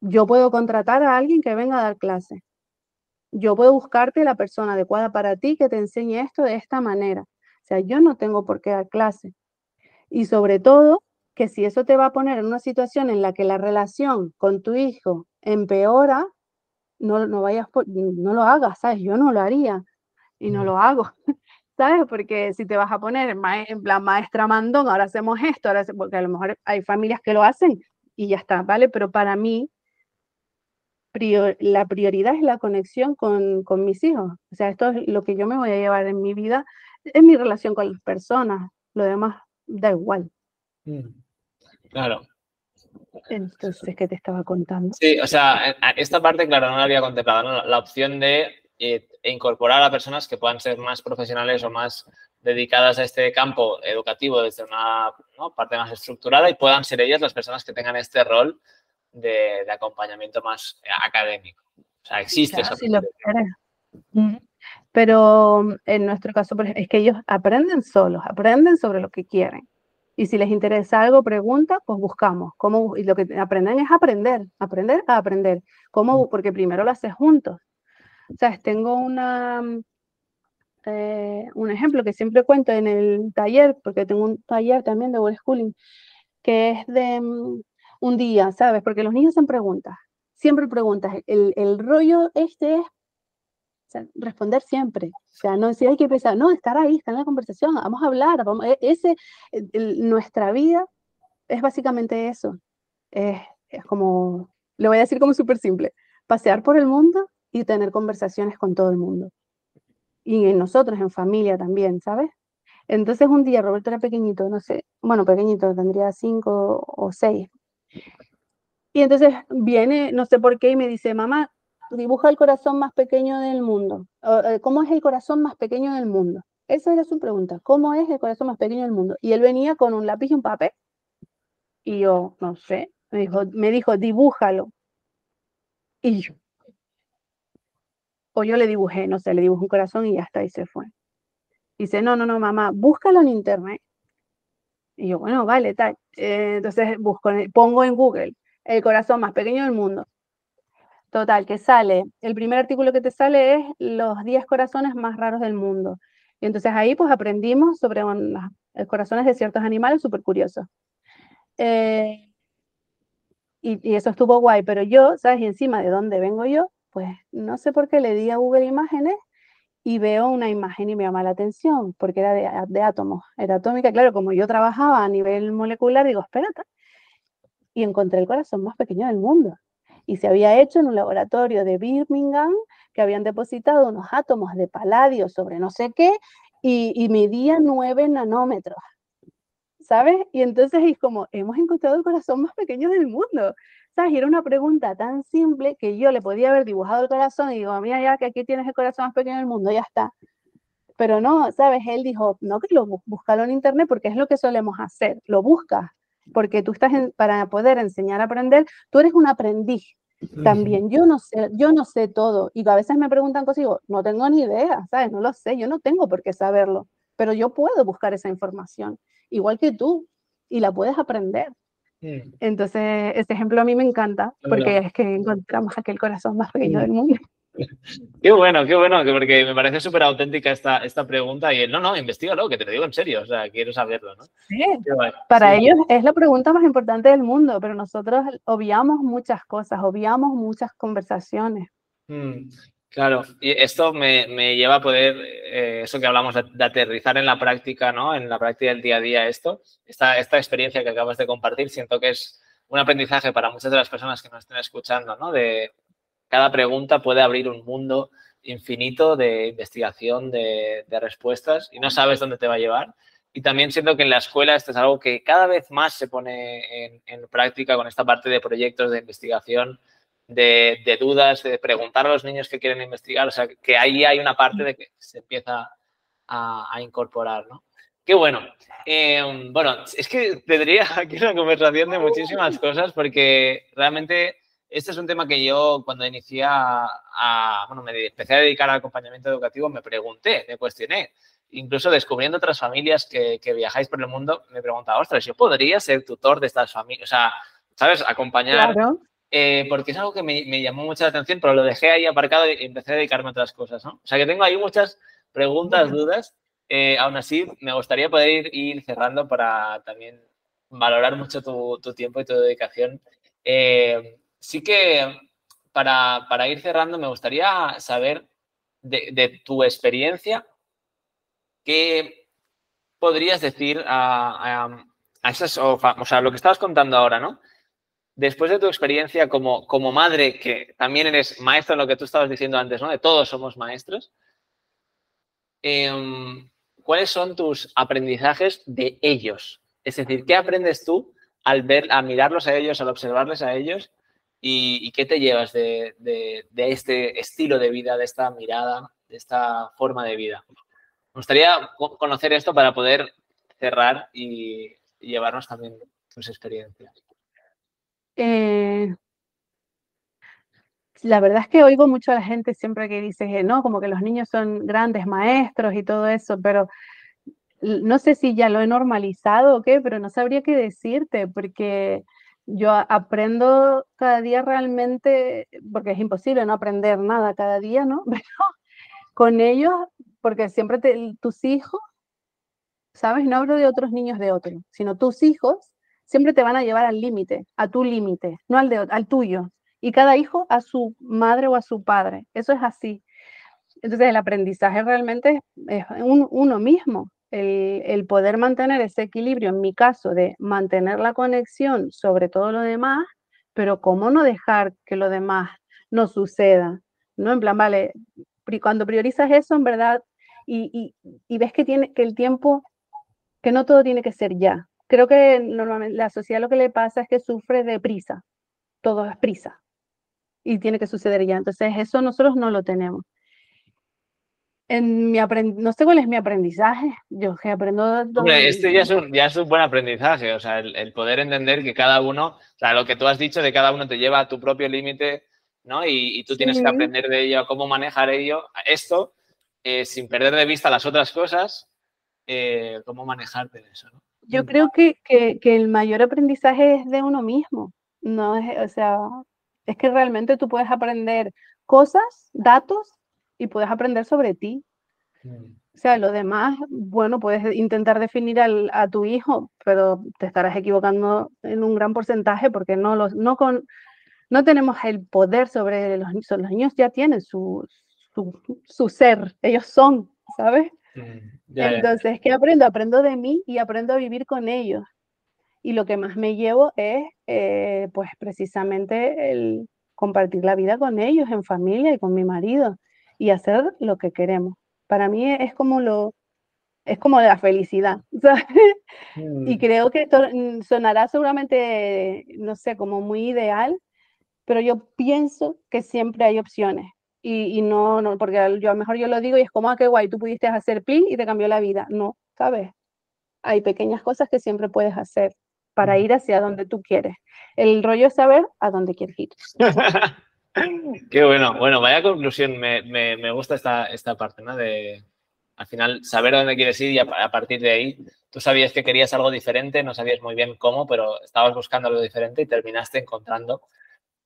[0.00, 2.44] Yo puedo contratar a alguien que venga a dar clase.
[3.32, 7.22] Yo puedo buscarte la persona adecuada para ti que te enseñe esto de esta manera.
[7.22, 9.34] O sea, yo no tengo por qué dar clase.
[10.10, 11.02] Y sobre todo,
[11.34, 14.32] que si eso te va a poner en una situación en la que la relación
[14.38, 16.26] con tu hijo empeora,
[16.98, 19.00] no, no vayas no lo hagas, ¿sabes?
[19.00, 19.84] Yo no lo haría
[20.38, 21.10] y no lo hago,
[21.76, 22.04] ¿sabes?
[22.08, 26.16] Porque si te vas a poner en plan maestra mandón, ahora hacemos esto, ahora porque
[26.16, 27.82] a lo mejor hay familias que lo hacen
[28.16, 28.88] y ya está, ¿vale?
[28.88, 29.70] Pero para mí,
[31.60, 34.32] la prioridad es la conexión con, con mis hijos.
[34.52, 36.64] O sea, esto es lo que yo me voy a llevar en mi vida,
[37.04, 40.30] es mi relación con las personas, lo demás da igual.
[40.84, 41.23] Mm.
[41.94, 42.26] Claro.
[43.30, 44.94] Entonces, ¿qué te estaba contando?
[44.98, 49.80] Sí, o sea, esta parte, claro, no la había contemplado, la opción de eh, incorporar
[49.80, 52.04] a personas que puedan ser más profesionales o más
[52.40, 55.12] dedicadas a este campo educativo desde una
[55.56, 58.60] parte más estructurada y puedan ser ellas las personas que tengan este rol
[59.12, 61.62] de, acompañamiento más académico.
[61.78, 62.74] O sea, existe eso.
[64.90, 69.68] Pero en nuestro caso, es que ellos aprenden solos, aprenden sobre lo que quieren.
[70.16, 72.52] Y si les interesa algo, pregunta, pues buscamos.
[72.56, 72.96] ¿Cómo?
[72.96, 75.62] Y lo que aprenden es aprender, aprender a aprender.
[75.90, 76.24] ¿Cómo?
[76.24, 76.28] Mm.
[76.30, 77.58] Porque primero lo haces juntos.
[78.30, 79.62] O sea, tengo una,
[80.86, 85.18] eh, un ejemplo que siempre cuento en el taller, porque tengo un taller también de
[85.18, 85.72] World Schooling,
[86.42, 87.62] que es de mm,
[88.00, 88.82] un día, ¿sabes?
[88.82, 89.94] Porque los niños hacen preguntas,
[90.34, 91.14] siempre preguntas.
[91.26, 92.86] El, el rollo este es
[94.14, 95.08] responder siempre.
[95.08, 98.02] O sea, no si hay que pensar, no, estar ahí, estar en la conversación, vamos
[98.02, 98.44] a hablar.
[98.64, 99.16] E, ese,
[99.98, 100.86] nuestra vida
[101.48, 102.58] es básicamente eso.
[103.10, 105.92] Es, es como, le voy a decir como súper simple,
[106.26, 109.30] pasear por el mundo y tener conversaciones con todo el mundo.
[110.24, 112.30] Y en nosotros, en familia también, ¿sabes?
[112.88, 117.48] Entonces un día Roberto era pequeñito, no sé, bueno, pequeñito, tendría cinco o seis.
[118.92, 121.50] Y entonces viene, no sé por qué, y me dice, mamá,
[121.96, 124.06] dibuja el corazón más pequeño del mundo.
[124.22, 126.42] Eh, ¿Cómo es el corazón más pequeño del mundo?
[126.68, 127.60] Esa era su pregunta.
[127.62, 129.16] ¿Cómo es el corazón más pequeño del mundo?
[129.20, 130.70] Y él venía con un lápiz y un papel.
[131.84, 134.70] Y yo, no sé, me dijo, me dijo dibújalo.
[136.02, 136.34] Y yo.
[138.32, 140.66] O yo le dibujé, no sé, le dibujé un corazón y ya está, y se
[140.66, 140.86] fue.
[141.78, 143.80] Dice, no, no, no, mamá, búscalo en internet.
[144.96, 145.96] Y yo, bueno, vale, tal.
[146.16, 148.34] Eh, entonces busco, pongo en Google
[148.64, 150.06] el corazón más pequeño del mundo.
[151.14, 155.40] Total, que sale, el primer artículo que te sale es los 10 corazones más raros
[155.40, 155.98] del mundo.
[156.40, 160.66] Y entonces ahí pues aprendimos sobre los corazones de ciertos animales súper curiosos.
[161.58, 162.32] Eh,
[163.62, 165.40] y, eso estuvo guay, pero yo, ¿sabes?
[165.40, 168.64] Y encima de dónde vengo yo, pues no sé por qué le di a Google
[168.66, 169.14] Imágenes
[169.84, 173.56] y veo una imagen y me llama la atención, porque era de, de átomos, era
[173.56, 173.92] atómica.
[173.92, 176.62] Claro, como yo trabajaba a nivel molecular, digo, espérate.
[177.74, 179.54] Y encontré el corazón más pequeño del mundo
[180.06, 182.52] y se había hecho en un laboratorio de Birmingham
[182.92, 186.12] que habían depositado unos átomos de paladio sobre no sé qué
[186.62, 188.78] y, y medía 9 nanómetros.
[189.84, 190.16] ¿sabes?
[190.32, 193.54] Y entonces es como, hemos encontrado el corazón más pequeño del mundo.
[193.94, 194.12] ¿Sabes?
[194.12, 197.58] Y era una pregunta tan simple que yo le podía haber dibujado el corazón y
[197.58, 200.12] digo, mira, ya que aquí tienes el corazón más pequeño del mundo, ya está.
[200.96, 201.82] Pero no, ¿sabes?
[201.88, 205.42] Él dijo, no, que lo búscalo en internet porque es lo que solemos hacer, lo
[205.42, 205.90] buscas,
[206.32, 209.96] porque tú estás para poder enseñar a aprender, tú eres un aprendiz
[210.42, 210.90] también.
[210.90, 213.80] Yo no sé, yo no sé todo y a veces me preguntan cosas y digo,
[213.88, 215.12] no tengo ni idea, ¿sabes?
[215.12, 218.98] No lo sé, yo no tengo por qué saberlo, pero yo puedo buscar esa información,
[219.30, 220.06] igual que tú,
[220.48, 221.52] y la puedes aprender.
[222.00, 226.80] Entonces, ese ejemplo a mí me encanta porque es que encontramos aquel corazón más pequeño
[226.80, 227.16] del mundo.
[228.22, 231.96] Qué bueno, qué bueno, porque me parece súper auténtica esta, esta pregunta y no, no,
[231.96, 234.24] investigalo, que te lo digo en serio, o sea, quiero saberlo, ¿no?
[234.48, 234.64] Sí,
[235.28, 240.30] para ellos es la pregunta más importante del mundo, pero nosotros obviamos muchas cosas, obviamos
[240.30, 241.68] muchas conversaciones.
[242.08, 242.48] Mm,
[242.88, 247.26] claro, y esto me, me lleva a poder, eh, eso que hablamos de, aterrizar en
[247.26, 248.14] la práctica, ¿no?
[248.14, 251.70] En la práctica del día a día esto, esta, esta experiencia que acabas de compartir,
[251.70, 255.30] siento que es un aprendizaje para muchas de las personas que nos estén escuchando, ¿no?
[255.30, 255.70] De,
[256.34, 258.10] cada pregunta puede abrir un mundo
[258.42, 262.92] infinito de investigación, de, respuestas y no sabes dónde te va a llevar.
[263.32, 266.08] Y también siento que en la escuela esto es algo que cada vez más se
[266.08, 269.78] pone en, práctica con esta parte de proyectos de investigación,
[270.26, 273.28] de, dudas, de preguntar a los niños que quieren investigar.
[273.28, 275.70] O sea, que ahí hay una parte de que se empieza
[276.26, 277.62] a, incorporar, ¿no?
[278.04, 278.40] Qué bueno.
[278.84, 284.98] Em, bueno, es que tendría aquí una conversación de muchísimas cosas porque realmente este es
[284.98, 289.68] un tema que yo cuando inicié a, bueno, me empecé a dedicar al acompañamiento educativo,
[289.68, 291.12] me pregunté, me cuestioné.
[291.50, 296.04] Incluso descubriendo otras familias que, viajáis por el mundo, me preguntaba, ostras, yo podría ser
[296.04, 297.32] tutor de estas familias, o sea,
[297.76, 298.02] ¿sabes?
[298.06, 298.74] Acompañar.
[299.30, 302.64] Eh, porque es algo que me, llamó mucha atención, pero lo dejé ahí aparcado y
[302.64, 304.00] empecé a dedicarme a otras cosas, ¿no?
[304.02, 304.98] O sea, que tengo ahí muchas
[305.32, 306.34] preguntas, dudas.
[306.68, 310.20] Eh, aún así, me gustaría poder ir, cerrando para también
[310.68, 313.00] valorar mucho tu, tiempo y tu dedicación.
[313.44, 315.30] Eh, sí que
[315.72, 318.28] para, ir cerrando me gustaría saber
[318.82, 320.46] de, tu experiencia
[321.64, 322.28] qué
[322.98, 324.84] podrías decir a,
[325.24, 327.40] esas, o, sea, lo que estabas contando ahora, ¿no?
[328.14, 332.04] Después de tu experiencia como, como madre, que también eres maestro en lo que tú
[332.04, 332.90] estabas diciendo antes, ¿no?
[332.90, 334.12] De todos somos maestros.
[335.62, 336.50] Em,
[336.82, 339.62] ¿Cuáles son tus aprendizajes de ellos?
[339.82, 343.90] Es decir, ¿qué aprendes tú al ver, a mirarlos a ellos, al observarles a ellos
[344.46, 345.94] ¿Y, qué te llevas de,
[346.54, 350.44] este estilo de vida, de esta mirada, de esta forma de vida?
[350.48, 353.10] Me gustaría conocer esto para poder
[353.58, 355.74] cerrar y, llevarnos también
[356.14, 356.92] tus experiencias.
[358.16, 358.94] Eh,
[361.00, 363.88] la verdad es que oigo mucho a la gente siempre que dice, no, como que
[363.88, 366.68] los niños son grandes maestros y todo eso, pero
[367.62, 372.04] no sé si ya lo he normalizado o qué, pero no sabría qué decirte, porque
[372.46, 378.04] yo aprendo cada día realmente, porque es imposible no aprender nada cada día, ¿no?
[379.14, 379.72] Con ellos,
[380.20, 380.80] porque siempre
[381.20, 381.80] tus hijos,
[382.92, 383.24] ¿sabes?
[383.24, 385.72] No hablo de otros niños de otros, sino tus hijos
[386.04, 389.50] siempre te van a llevar al límite, a tu límite, no al, de, al tuyo.
[389.80, 392.26] Y cada hijo a su madre o a su padre.
[392.34, 393.02] Eso es así.
[393.82, 400.10] Entonces el aprendizaje realmente es uno mismo el, poder mantener ese equilibrio, en mi caso,
[400.10, 403.04] de mantener la conexión sobre todo lo demás,
[403.54, 405.50] pero cómo no dejar que lo demás
[405.90, 406.80] no suceda,
[407.16, 407.32] ¿no?
[407.32, 407.92] En plan, vale,
[408.62, 410.02] cuando priorizas eso, en verdad,
[410.46, 410.94] y,
[411.28, 412.62] ves que, tiene, que el tiempo,
[413.42, 414.68] que no todo tiene que ser ya.
[414.86, 418.22] Creo que normalmente la sociedad lo que le pasa es que sufre de prisa,
[418.80, 419.60] todo es prisa,
[420.44, 421.36] y tiene que suceder ya.
[421.36, 423.02] Entonces, eso nosotros no lo tenemos
[424.68, 427.82] en mi no sé cuál es mi aprendizaje, yo que aprendo...
[428.00, 431.62] Hombre, este ya es, un, ya es un buen aprendizaje, o sea, el, poder entender
[431.62, 434.20] que cada uno, o sea, lo que tú has dicho de cada uno te lleva
[434.20, 435.24] a tu propio límite,
[435.64, 435.86] ¿no?
[435.86, 439.12] Y, tú tienes que aprender de ello, cómo manejar ello, esto,
[439.62, 441.68] eh, sin perder de vista las otras cosas,
[442.26, 444.00] eh, cómo manejarte en eso, ¿no?
[444.26, 448.68] Yo creo que, que, que, el mayor aprendizaje es de uno mismo, no es, o
[448.68, 448.98] sea,
[449.66, 451.34] es que realmente tú puedes aprender
[451.66, 452.88] cosas, datos,
[453.44, 454.64] y puedes aprender sobre ti.
[455.22, 455.54] Mm.
[455.74, 461.32] O sea, lo demás, bueno, puedes intentar definir a tu hijo, pero te estarás equivocando
[461.42, 463.66] en un gran porcentaje porque no, los, no, con,
[464.30, 466.26] no tenemos el poder sobre los niños.
[466.30, 467.66] Los niños ya tienen su,
[468.66, 470.70] su, ser, ellos son, ¿sabes?
[470.94, 472.64] Mm, Entonces, ¿qué aprendo?
[472.64, 474.84] Aprendo de mí y aprendo a vivir con ellos.
[475.60, 481.00] Y lo que más me llevo es, eh, pues, precisamente el compartir la vida con
[481.00, 482.76] ellos, en familia y con mi marido
[483.18, 484.54] y hacer lo que queremos.
[484.86, 486.14] Para mí es como lo,
[486.84, 488.00] es como la felicidad.
[489.16, 489.58] Y mm.
[489.58, 493.78] creo que esto mm, sonará seguramente, no sé, como muy ideal,
[494.44, 496.86] pero yo pienso que siempre hay opciones.
[497.26, 499.76] Y, no, no, porque yo a lo mejor yo lo digo y es como, ah,
[499.76, 501.86] qué guay, tú pudiste hacer pli y te cambió la vida.
[501.88, 502.70] No, ¿sabes?
[503.42, 505.34] Hay pequeñas cosas que siempre puedes hacer
[505.72, 506.00] para mm.
[506.00, 507.16] ir hacia donde tú quieres.
[507.56, 509.30] El rollo es saber a dónde quieres ir.
[511.10, 511.54] Qué bueno.
[511.58, 512.56] Bueno, vaya conclusión.
[512.58, 514.56] Me, me, me gusta esta, esta parte, ¿no?
[514.56, 515.04] De,
[515.56, 517.98] al final, saber dónde quieres ir y a, partir de ahí,
[518.30, 522.00] tú sabías que querías algo diferente, no sabías muy bien cómo, pero estabas buscando algo
[522.00, 523.62] diferente y terminaste encontrando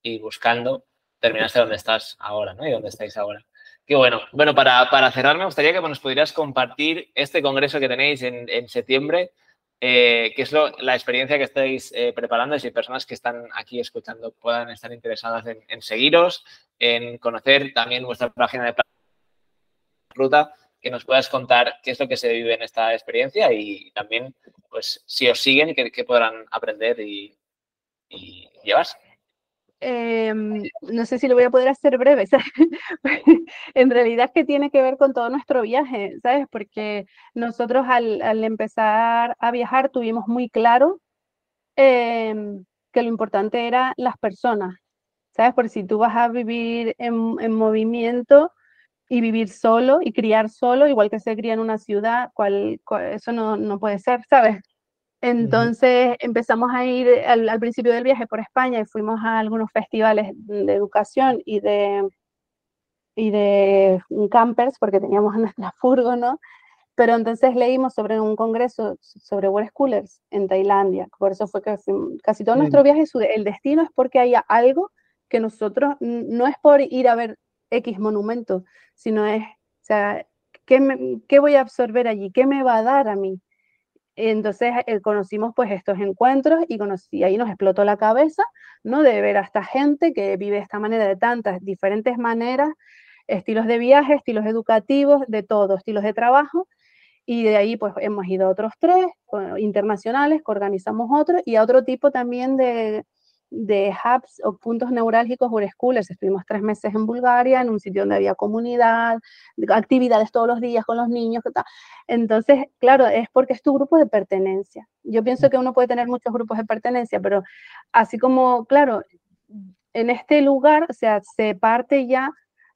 [0.01, 0.85] y buscando,
[1.19, 2.67] terminaste donde estás ahora, ¿no?
[2.67, 3.45] Y donde estáis ahora.
[3.85, 4.21] Qué bueno.
[4.31, 8.47] Bueno, para, para cerrar, me gustaría que nos pudieras compartir este congreso que tenéis en,
[8.49, 9.31] en septiembre,
[9.81, 13.47] eh, qué es lo, la experiencia que estáis eh, preparando y si personas que están
[13.53, 16.43] aquí escuchando puedan estar interesadas en, seguiros,
[16.79, 18.75] en conocer también vuestra página de
[20.13, 23.91] ruta que nos puedas contar qué es lo que se vive en esta experiencia y
[23.91, 24.33] también,
[24.69, 27.37] pues, si os siguen, qué, qué podrán aprender y
[28.63, 28.97] llevarse.
[29.81, 32.25] Em, no sé si lo voy a poder hacer breve,
[33.75, 36.47] en realidad que tiene que ver con todo nuestro viaje, ¿sabes?
[36.51, 40.99] Porque nosotros al, al empezar a viajar tuvimos muy claro
[41.77, 44.75] em, que lo importante era las personas,
[45.35, 45.53] ¿sabes?
[45.55, 48.51] Porque si tú vas a vivir en, en movimiento,
[49.09, 52.79] y vivir solo y criar solo, igual que se cría en una ciudad, cual,
[53.11, 54.61] eso no, no, puede ser, ¿sabes?
[55.21, 59.69] Entonces empezamos a ir al, al, principio del viaje por España y fuimos a algunos
[59.71, 62.07] festivales de educación y de,
[63.15, 64.01] y de
[64.31, 66.39] campers, porque teníamos nuestra furgo, ¿no?
[66.95, 71.07] Pero entonces leímos sobre un congreso sobre World Schoolers en Tailandia.
[71.17, 71.75] Por eso fue que
[72.23, 74.91] casi todo nuestro viaje, el destino es porque haya algo
[75.29, 77.37] que nosotros, no es por ir a ver
[77.69, 78.63] X monumento,
[78.95, 80.25] sino es, o sea,
[80.65, 82.31] ¿qué, ¿qué, voy a absorber allí?
[82.31, 83.39] ¿Qué me va a dar a mí?
[84.27, 88.43] Entonces eh, conocimos pues estos encuentros y, conocí, ahí nos explotó la cabeza,
[88.83, 89.01] ¿no?
[89.01, 92.69] De ver a esta gente que vive de esta manera, de tantas diferentes maneras,
[93.27, 96.67] estilos de viaje, estilos educativos, de todo, estilos de trabajo.
[97.25, 99.05] Y de ahí pues hemos ido a otros tres
[99.57, 103.05] internacionales, que organizamos otros, y a otro tipo también de,
[103.51, 106.09] de hubs o puntos neurálgicos o schoolers.
[106.09, 109.19] Estuvimos tres meses en Bulgaria, en un sitio donde había comunidad,
[109.69, 111.43] actividades todos los días con los niños.
[112.07, 114.87] Entonces, claro, es porque es tu grupo de pertenencia.
[115.03, 115.49] Yo pienso mm.
[115.49, 117.43] que uno puede tener muchos grupos de pertenencia, pero
[117.91, 119.03] así como, claro,
[119.93, 122.31] en este lugar, o sea, se parte ya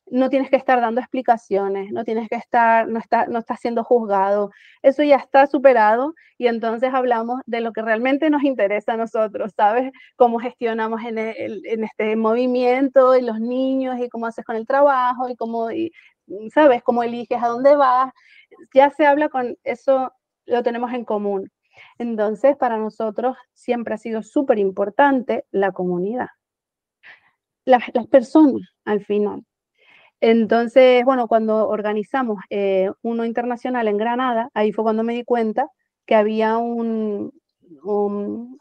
[0.07, 3.83] no tienes que estar dando explicaciones, no tienes que estar, no está, no está siendo
[3.83, 4.51] juzgado,
[4.81, 9.53] eso ya está superado y entonces hablamos de lo que realmente nos interesa a nosotros,
[9.55, 9.91] ¿sabes?
[10.15, 15.29] Cómo gestionamos en, en este movimiento y los niños y cómo haces con el trabajo
[15.29, 15.69] y cómo,
[16.53, 16.83] ¿sabes?
[16.83, 18.11] Cómo eliges a dónde vas,
[18.73, 20.11] ya se habla con eso,
[20.45, 21.51] lo tenemos en común.
[21.97, 26.27] Entonces, para nosotros siempre ha sido súper importante la comunidad,
[27.65, 29.43] las, las personas al final
[30.25, 35.67] entonces, bueno, cuando organizamos eh, uno internacional en Granada, ahí fue cuando me di cuenta
[36.05, 37.33] que había un,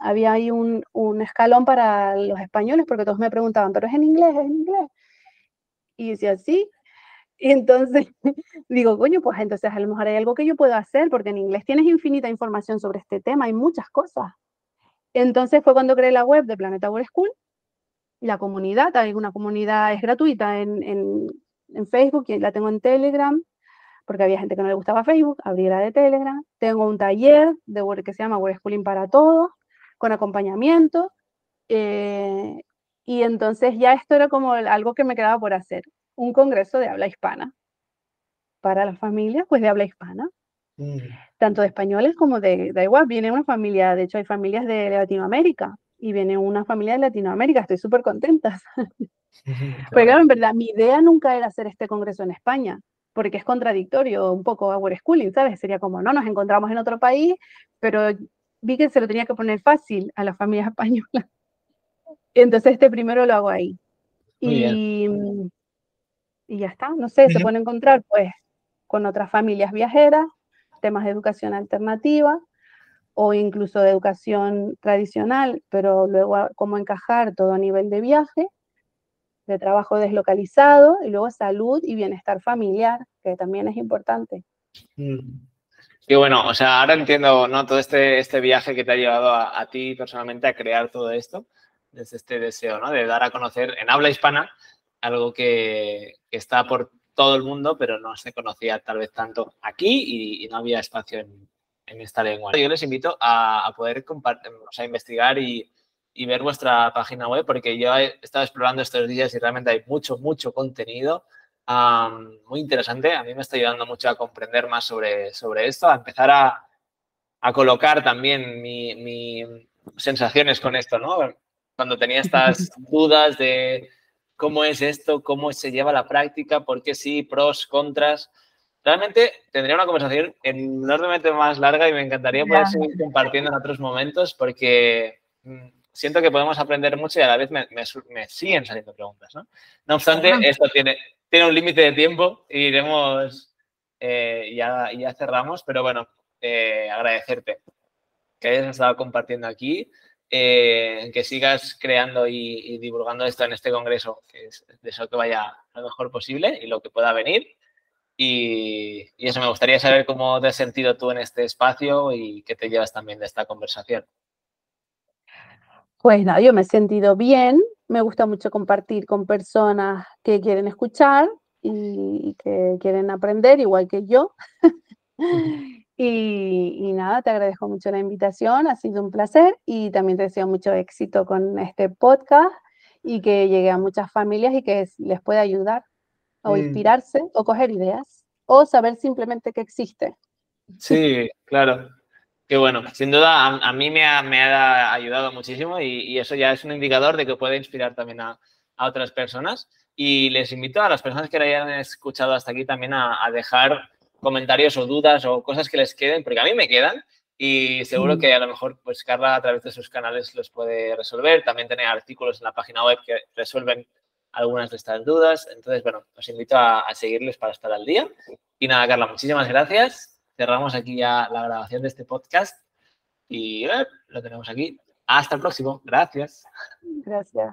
[0.01, 4.03] había ahí un, un, escalón para los españoles, porque todos me preguntaban, ¿pero es en
[4.03, 4.31] inglés?
[4.35, 4.89] ¿Es en inglés?
[5.97, 6.69] Y decía, sí.
[7.39, 8.09] Y entonces
[8.69, 11.39] digo, coño, pues entonces a lo mejor hay algo que yo puedo hacer, porque en
[11.39, 14.33] inglés tienes infinita información sobre este tema, hay muchas cosas.
[15.15, 17.31] Entonces fue cuando creé la web de Planeta World School,
[18.21, 21.29] la comunidad, hay una comunidad, es gratuita en, en,
[21.75, 23.43] en Facebook y la tengo en Telegram,
[24.05, 26.43] porque había gente que no le gustaba Facebook, abrí la de Telegram.
[26.59, 29.51] Tengo un taller de que se llama Word Schooling para Todos,
[29.99, 31.11] con acompañamiento.
[31.69, 32.63] Eh,
[33.07, 35.85] y entonces ya esto era como algo que me quedaba por hacer,
[36.17, 37.55] un congreso de habla hispana
[38.61, 40.29] para las familias, pues de habla hispana,
[40.77, 40.99] mm.
[41.39, 44.91] tanto de españoles como de, da igual, viene una familia, de hecho hay familias de
[44.91, 48.61] Latinoamérica y viene una familia de Latinoamérica, estoy súper contenta.
[49.91, 52.81] Porque claro, en verdad, mi idea nunca era hacer este congreso en España,
[53.13, 55.61] porque es contradictorio un poco War Schooling, ¿sabes?
[55.61, 57.35] Sería como, no, nos encontramos en otro país,
[57.79, 58.09] pero
[58.61, 61.31] vi que se lo tenía que poner fácil a las familias españolas.
[62.35, 63.79] Entonces este primero lo hago ahí.
[64.41, 65.07] Y,
[66.49, 68.29] y, ya está, no sé, se puede encontrar pues
[68.89, 70.27] con otras familias viajeras,
[70.81, 72.41] temas de educación alternativa
[73.15, 78.49] o incluso de educación tradicional, pero luego cómo encajar todo a nivel de viaje
[79.47, 84.45] de trabajo deslocalizado y luego salud y bienestar familiar, que también es importante.
[84.97, 86.17] Y mm.
[86.17, 87.67] bueno, o sea, ahora entiendo ¿no?
[87.67, 91.47] todo este, este viaje que te ha llevado a, ti personalmente a crear todo esto,
[91.91, 92.91] desde este deseo ¿no?
[92.91, 94.51] de dar a conocer en habla hispana
[95.01, 100.45] algo que, está por, todo el mundo, pero no se conocía tal vez tanto aquí
[100.45, 101.49] y, no había espacio en,
[101.87, 102.53] esta lengua.
[102.53, 105.71] Yo les invito a, poder o investigar y,
[106.27, 110.19] ver vuestra página web porque yo he estado explorando estos días y realmente hay mucho,
[110.19, 111.25] mucho contenido
[112.47, 113.13] muy interesante.
[113.15, 116.67] A mí me está ayudando mucho a comprender más sobre, sobre esto, a empezar a,
[117.53, 119.47] colocar también mis
[119.97, 121.19] sensaciones con esto, ¿no?
[121.75, 123.89] Cuando tenía estas dudas de
[124.37, 128.31] cómo es esto, cómo se lleva la práctica, por qué sí, pros, contras.
[128.85, 133.79] Realmente tendría una conversación enormemente más larga y me encantaría poder seguir compartiendo en otros
[133.79, 137.67] momentos porque mm, siento que podemos aprender mucho y a la vez me,
[138.29, 139.35] siguen saliendo preguntas.
[139.35, 139.47] ¿no?
[139.87, 140.99] no obstante, esto tiene,
[141.29, 143.55] tiene un límite de tiempo y iremos,
[144.01, 146.09] eh, ya, ya cerramos, pero bueno,
[146.41, 147.59] eh, agradecerte
[148.41, 149.89] que hayas estado compartiendo aquí
[150.35, 155.55] eh, que sigas creando y, divulgando esto en este congreso, que es eso que vaya
[155.75, 157.55] lo mejor posible y lo que pueda venir.
[158.17, 162.55] Y, eso, me gustaría saber cómo te has sentido tú en este espacio y qué
[162.55, 164.05] te llevas también de esta conversación.
[166.01, 170.67] Pues nada, yo me he sentido bien, me gusta mucho compartir con personas que quieren
[170.67, 171.29] escuchar
[171.63, 174.35] y que quieren aprender igual que yo.
[175.97, 180.49] Y, nada, te agradezco mucho la invitación, ha sido un placer y también te deseo
[180.49, 182.53] mucho éxito con este podcast
[183.05, 185.85] y que llegue a muchas familias y que les pueda ayudar
[186.43, 190.17] o inspirarse o coger ideas o saber simplemente que existe.
[190.79, 191.89] Sí, claro.
[192.49, 196.53] Qué bueno, sin duda a, mí me ha, me ha, ayudado muchísimo y, eso ya
[196.53, 198.39] es un indicador de que puede inspirar también a,
[198.77, 199.69] a, otras personas.
[199.97, 203.91] Y les invito a las personas que hayan escuchado hasta aquí también a, a dejar
[204.21, 207.03] comentarios o dudas o cosas que les queden, porque a mí me quedan
[207.39, 210.95] y seguro que a lo mejor pues Carla a través de sus canales los puede
[210.95, 211.43] resolver.
[211.43, 213.87] También tiene artículos en la página web que resuelven
[214.33, 215.47] algunas de estas dudas.
[215.55, 218.09] Entonces, bueno, os invito a, seguirles para estar al día.
[218.59, 220.21] Y nada, Carla, muchísimas gracias.
[220.37, 222.57] Cerramos aquí ya la grabación de este podcast
[223.29, 224.79] y eh, lo tenemos aquí.
[225.07, 225.81] Hasta el próximo.
[225.85, 226.45] Gracias.
[226.83, 227.53] Gracias.